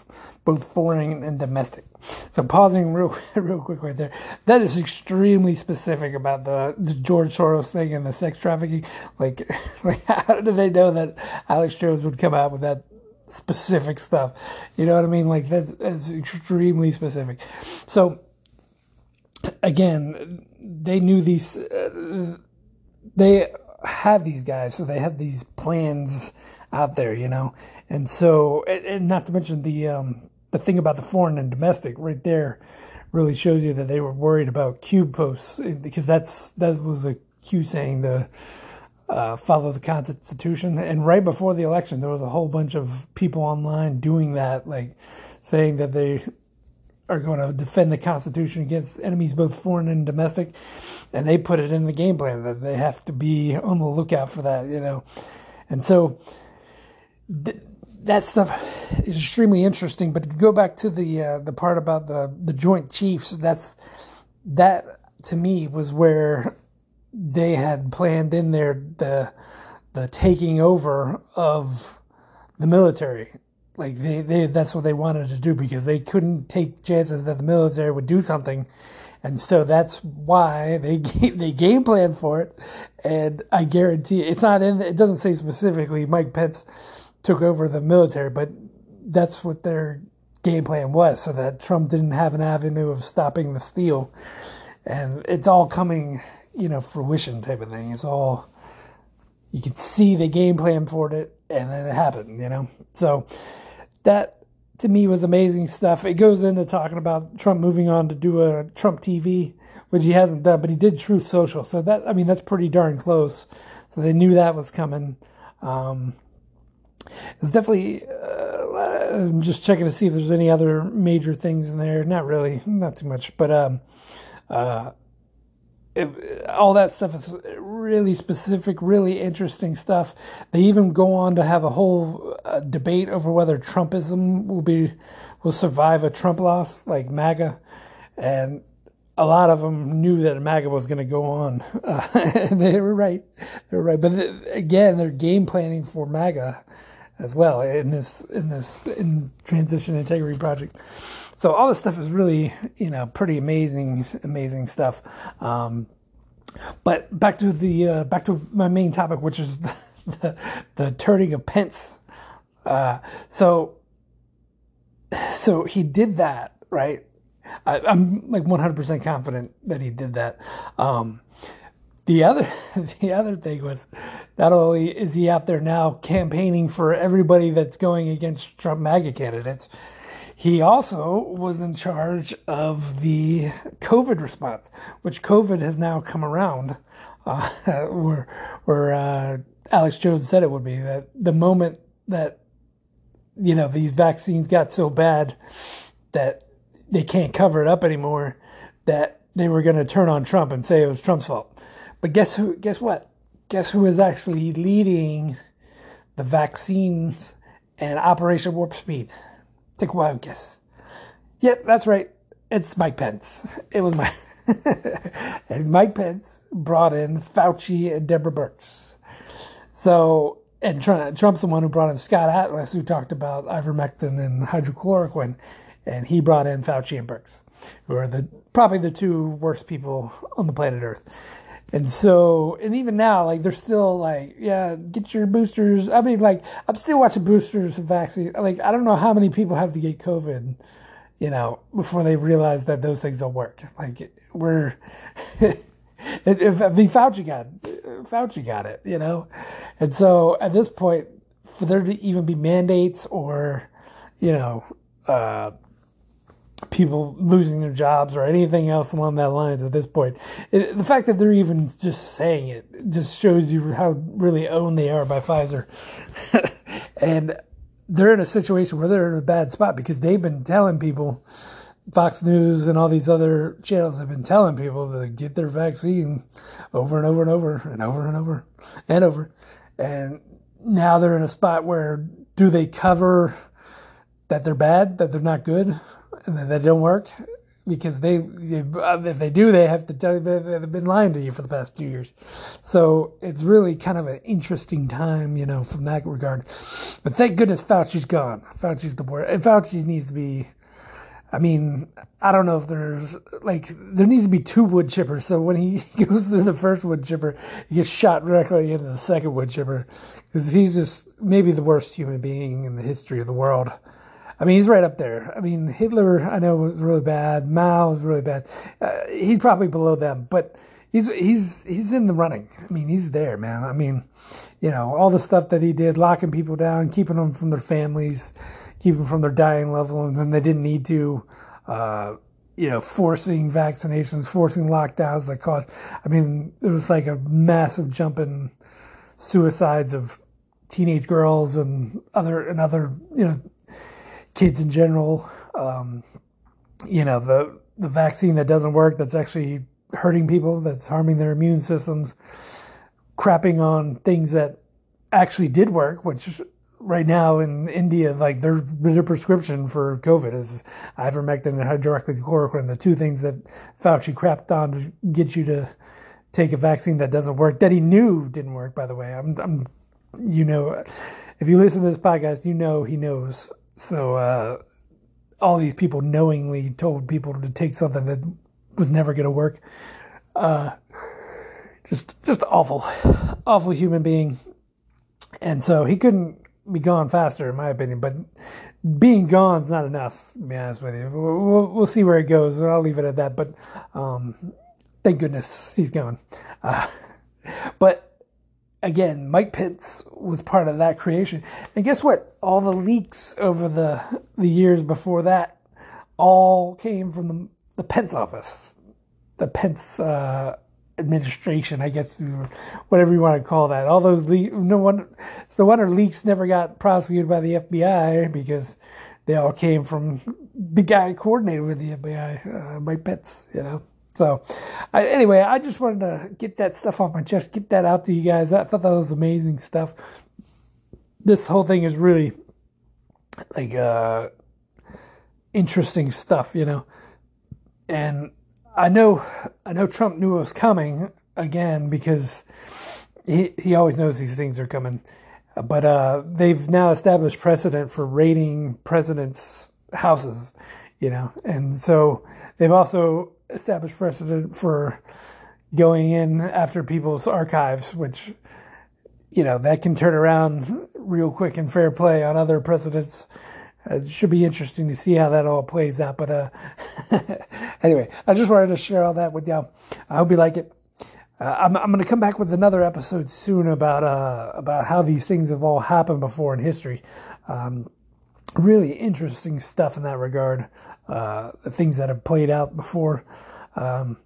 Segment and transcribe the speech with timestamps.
[0.45, 1.86] both foreign and domestic.
[2.32, 4.12] So pausing real real quick right there.
[4.45, 8.86] That is extremely specific about the, the George Soros thing and the sex trafficking.
[9.19, 9.49] Like,
[9.84, 11.15] like how did they know that
[11.47, 12.84] Alex Jones would come out with that
[13.28, 14.34] specific stuff?
[14.76, 15.30] You know what I mean?
[15.30, 17.39] Like that's, that's extremely specific.
[17.88, 18.19] So
[19.62, 21.58] again, they knew these.
[21.58, 22.38] Uh,
[23.15, 23.52] they
[23.84, 26.34] have these guys, so they have these plans
[26.71, 27.54] out there, you know.
[27.89, 31.95] And so, and, not to mention the um, the thing about the foreign and domestic
[31.97, 32.60] right there
[33.12, 37.17] really shows you that they were worried about Q posts because that's that was a
[37.43, 38.28] Q saying the
[39.10, 40.78] uh, follow the Constitution.
[40.80, 44.67] And right before the election, there was a whole bunch of people online doing that,
[44.67, 44.97] like
[45.41, 46.23] saying that they
[47.10, 50.54] are going to defend the Constitution against enemies, both foreign and domestic.
[51.12, 53.86] And they put it in the game plan that they have to be on the
[53.86, 55.04] lookout for that, you know.
[55.70, 56.20] And so.
[57.44, 57.58] Th-
[58.04, 58.62] that stuff
[59.08, 60.12] is extremely interesting.
[60.12, 63.76] But to go back to the uh, the part about the the Joint Chiefs, that's
[64.46, 66.58] that to me was where
[67.13, 69.32] they had planned in there the
[69.94, 72.00] the taking over of
[72.60, 73.34] the military.
[73.76, 77.38] Like they, they that's what they wanted to do because they couldn't take chances that
[77.38, 78.68] the military would do something.
[79.24, 80.98] And so that's why they
[81.30, 82.60] they game plan for it,
[83.04, 84.82] and I guarantee it's not in.
[84.82, 86.66] It doesn't say specifically Mike Pence
[87.24, 88.50] took over the military, but
[89.06, 90.02] that's what their
[90.44, 94.12] game plan was, so that Trump didn't have an avenue of stopping the steal.
[94.86, 96.22] And it's all coming,
[96.54, 97.92] you know, fruition type of thing.
[97.92, 98.50] It's all
[99.54, 102.70] you could see the game plan for it, and then it happened, you know.
[102.92, 103.26] So
[104.04, 104.44] that
[104.80, 106.06] to me was amazing stuff.
[106.06, 109.54] It goes into talking about Trump moving on to do a Trump TV,
[109.89, 111.63] which he hasn't done, but he did Truth Social.
[111.63, 113.46] So that I mean that's pretty darn close.
[113.89, 115.18] So they knew that was coming.
[115.62, 116.13] Um,
[117.42, 118.04] it's definitely.
[118.08, 118.74] Uh,
[119.13, 122.04] I'm just checking to see if there's any other major things in there.
[122.04, 123.82] Not really, not too much, but um,
[124.50, 124.92] uh,
[125.95, 130.15] it, all that stuff is really specific, really interesting stuff.
[130.51, 134.93] They even go on to have a whole uh, debate over whether Trumpism will be
[135.43, 137.60] will survive a Trump loss, like MAGA,
[138.17, 138.62] and
[139.17, 141.63] a lot of them knew that MAGA was going to go on.
[141.84, 143.23] Uh, they were right.
[143.69, 143.99] They were right.
[143.99, 144.13] But
[144.51, 146.63] again, they're game planning for MAGA
[147.19, 150.75] as well in this in this in transition integrity project.
[151.43, 155.01] So all this stuff is really you know pretty amazing amazing stuff.
[155.41, 155.88] Um,
[156.86, 159.75] but back to the uh, back to my main topic, which is the
[160.06, 160.38] the,
[160.77, 161.91] the turning of Pence.
[162.65, 163.75] Uh, so
[165.34, 167.06] so he did that right.
[167.65, 170.39] I, am like 100% confident that he did that.
[170.77, 171.19] Um,
[172.06, 172.49] the other
[173.01, 173.86] the other thing was
[174.38, 179.12] not only is he out there now campaigning for everybody that's going against Trump MAGA
[179.12, 179.67] candidates,
[180.43, 184.69] he also was in charge of the COVID response,
[185.01, 186.75] which COVID has now come around,
[187.25, 187.49] uh,
[187.88, 188.27] where
[188.65, 189.38] where uh,
[189.71, 191.79] Alex Jones said it would be that the moment
[192.10, 192.39] that
[193.41, 195.38] you know these vaccines got so bad
[196.12, 196.49] that
[196.91, 198.36] they can't cover it up anymore,
[198.84, 201.58] that they were going to turn on Trump and say it was Trump's fault.
[202.01, 202.58] But guess who?
[202.58, 203.10] Guess what?
[203.47, 205.38] Guess who is actually leading
[206.17, 207.36] the vaccines
[207.77, 209.08] and Operation Warp Speed?
[209.78, 210.58] Take a wild guess.
[211.40, 212.10] Yeah, that's right.
[212.52, 213.48] It's Mike Pence.
[213.72, 214.14] It was my
[215.50, 218.96] and Mike Pence brought in Fauci and Deborah Birx.
[219.72, 224.24] So and Trump, Trump's the one who brought in Scott Atlas, who talked about ivermectin
[224.24, 225.36] and hydrochloroquine,
[225.86, 227.42] and he brought in Fauci and Birx,
[227.88, 231.22] who are the probably the two worst people on the planet Earth.
[231.74, 235.90] And so, and even now, like they're still like, yeah, get your boosters.
[235.90, 238.32] I mean, like I'm still watching boosters of vaccine.
[238.38, 240.54] Like I don't know how many people have to get COVID,
[241.18, 243.64] you know, before they realize that those things don't work.
[243.80, 244.76] Like we're,
[245.42, 247.48] if I mean Fauci got,
[248.04, 249.28] Fauci got it, you know,
[249.80, 251.08] and so at this point,
[251.58, 253.68] for there to even be mandates or,
[254.20, 254.64] you know,
[255.08, 255.52] uh,
[256.69, 260.17] people losing their jobs or anything else along that lines at this point.
[260.52, 264.78] It, the fact that they're even just saying it just shows you how really owned
[264.78, 265.67] they are by Pfizer.
[266.97, 267.36] and
[267.89, 271.23] they're in a situation where they're in a bad spot because they've been telling people,
[271.91, 276.23] Fox News and all these other channels have been telling people to get their vaccine
[276.73, 278.45] over and over and over and over and over
[278.88, 279.32] and over.
[279.78, 280.21] And
[280.63, 283.36] now they're in a spot where do they cover
[284.30, 285.80] that they're bad, that they're not good,
[286.26, 287.08] and that don't work
[287.68, 291.22] because they uh, if they do they have to tell you they've been lying to
[291.22, 292.14] you for the past two years.
[292.62, 296.46] So it's really kind of an interesting time you know from that regard.
[297.04, 298.42] But thank goodness fauci's gone.
[298.62, 300.50] Fauci's the word and fauci needs to be
[301.32, 301.88] i mean
[302.22, 305.24] i don't know if there's like there needs to be two wood chippers.
[305.24, 307.38] So when he goes through the first wood chipper
[307.70, 309.88] he gets shot directly into the second wood chipper
[310.28, 313.72] because he's just maybe the worst human being in the history of the world
[314.39, 315.34] I mean, he's right up there.
[315.36, 317.50] I mean, Hitler, I know was really bad.
[317.50, 318.48] Mao was really bad.
[318.82, 320.56] Uh, he's probably below them, but
[320.91, 322.50] he's he's he's in the running.
[322.58, 323.63] I mean, he's there, man.
[323.63, 324.04] I mean,
[324.60, 327.60] you know, all the stuff that he did, locking people down, keeping them from their
[327.60, 328.34] families,
[328.80, 331.24] keeping them from their dying level, and then they didn't need to.
[331.67, 332.15] Uh,
[332.56, 335.67] you know, forcing vaccinations, forcing lockdowns that caused.
[336.06, 338.52] I mean, it was like a massive jump in
[339.17, 340.19] suicides of
[340.74, 343.41] teenage girls and other and other you know
[344.34, 345.30] kids in general.
[345.56, 346.04] Um,
[346.88, 351.32] you know, the the vaccine that doesn't work, that's actually hurting people, that's harming their
[351.32, 352.15] immune systems,
[353.17, 354.60] crapping on things that
[355.12, 356.41] actually did work, which
[356.80, 360.63] right now in India, like their their prescription for COVID is
[360.98, 363.36] ivermectin and hydroxychloroquine, the two things that
[363.82, 365.69] Fauci crapped on to get you to
[366.32, 368.76] take a vaccine that doesn't work, that he knew didn't work.
[368.76, 369.67] By the way, I'm, I'm
[370.19, 370.84] you know,
[371.39, 373.50] if you listen to this podcast, you know he knows.
[373.76, 374.58] So uh,
[375.42, 378.20] all these people knowingly told people to take something that
[378.76, 379.62] was never going to work.
[380.36, 380.72] Uh,
[381.90, 382.84] just just awful,
[383.46, 384.40] awful human being.
[385.42, 386.38] And so he couldn't
[386.72, 388.00] be gone faster, in my opinion.
[388.00, 388.16] But
[389.00, 390.32] being gone is not enough.
[390.34, 392.62] To be honest with you, we'll, we'll see where it goes.
[392.62, 393.36] I'll leave it at that.
[393.36, 393.54] But
[393.94, 394.54] um,
[395.04, 396.20] thank goodness he's gone.
[396.62, 396.88] Uh,
[397.80, 398.12] but
[398.84, 401.41] again, Mike Pence was part of that creation.
[401.76, 402.38] And guess what?
[402.41, 405.58] All the leaks over the the years before that
[406.17, 408.76] all came from the the Pence office,
[409.38, 410.58] the Pence uh,
[410.98, 412.19] administration, I guess,
[412.89, 413.88] whatever you want to call that.
[413.88, 415.08] All those leaks, no one,
[415.56, 418.78] the wonder leaks never got prosecuted by the FBI because
[419.26, 420.22] they all came from
[420.54, 423.82] the guy coordinated with the FBI, uh, Mike Pence, you know.
[424.15, 424.43] So,
[424.93, 428.06] I, anyway, I just wanted to get that stuff off my chest, get that out
[428.06, 428.54] to you guys.
[428.54, 429.93] I thought that was amazing stuff.
[431.19, 432.34] This whole thing is really
[433.56, 434.30] like uh,
[435.54, 436.86] interesting stuff, you know.
[437.89, 438.32] And
[438.76, 439.26] I know,
[439.65, 442.43] I know Trump knew it was coming again because
[443.26, 445.02] he he always knows these things are coming.
[445.56, 450.52] But uh, they've now established precedent for raiding presidents' houses,
[450.99, 452.26] you know, and so
[452.58, 455.02] they've also established precedent for
[455.76, 458.34] going in after people's archives, which
[459.32, 463.26] you know that can turn around real quick and fair play on other presidents
[463.86, 466.18] it should be interesting to see how that all plays out.
[466.18, 466.50] But uh,
[467.84, 469.72] anyway, I just wanted to share all that with y'all.
[470.10, 470.72] I hope you like it.
[471.39, 475.02] Uh, I'm, I'm going to come back with another episode soon about uh, about how
[475.02, 477.02] these things have all happened before in history.
[477.48, 477.89] Um,
[478.58, 480.68] really interesting stuff in that regard.
[481.08, 483.26] Uh, the things that have played out before.
[483.76, 484.18] Um,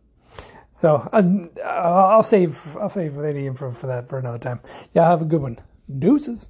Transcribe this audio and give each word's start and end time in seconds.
so 0.74 1.10
I'll 1.12 2.22
save 2.22 2.78
I'll 2.78 2.90
save 2.90 3.18
any 3.18 3.48
info 3.48 3.72
for 3.72 3.88
that 3.88 4.08
for 4.08 4.20
another 4.20 4.38
time. 4.38 4.60
Y'all 4.94 5.06
have 5.06 5.24
a 5.24 5.26
good 5.26 5.42
one. 5.42 5.58
Deuces. 5.98 6.50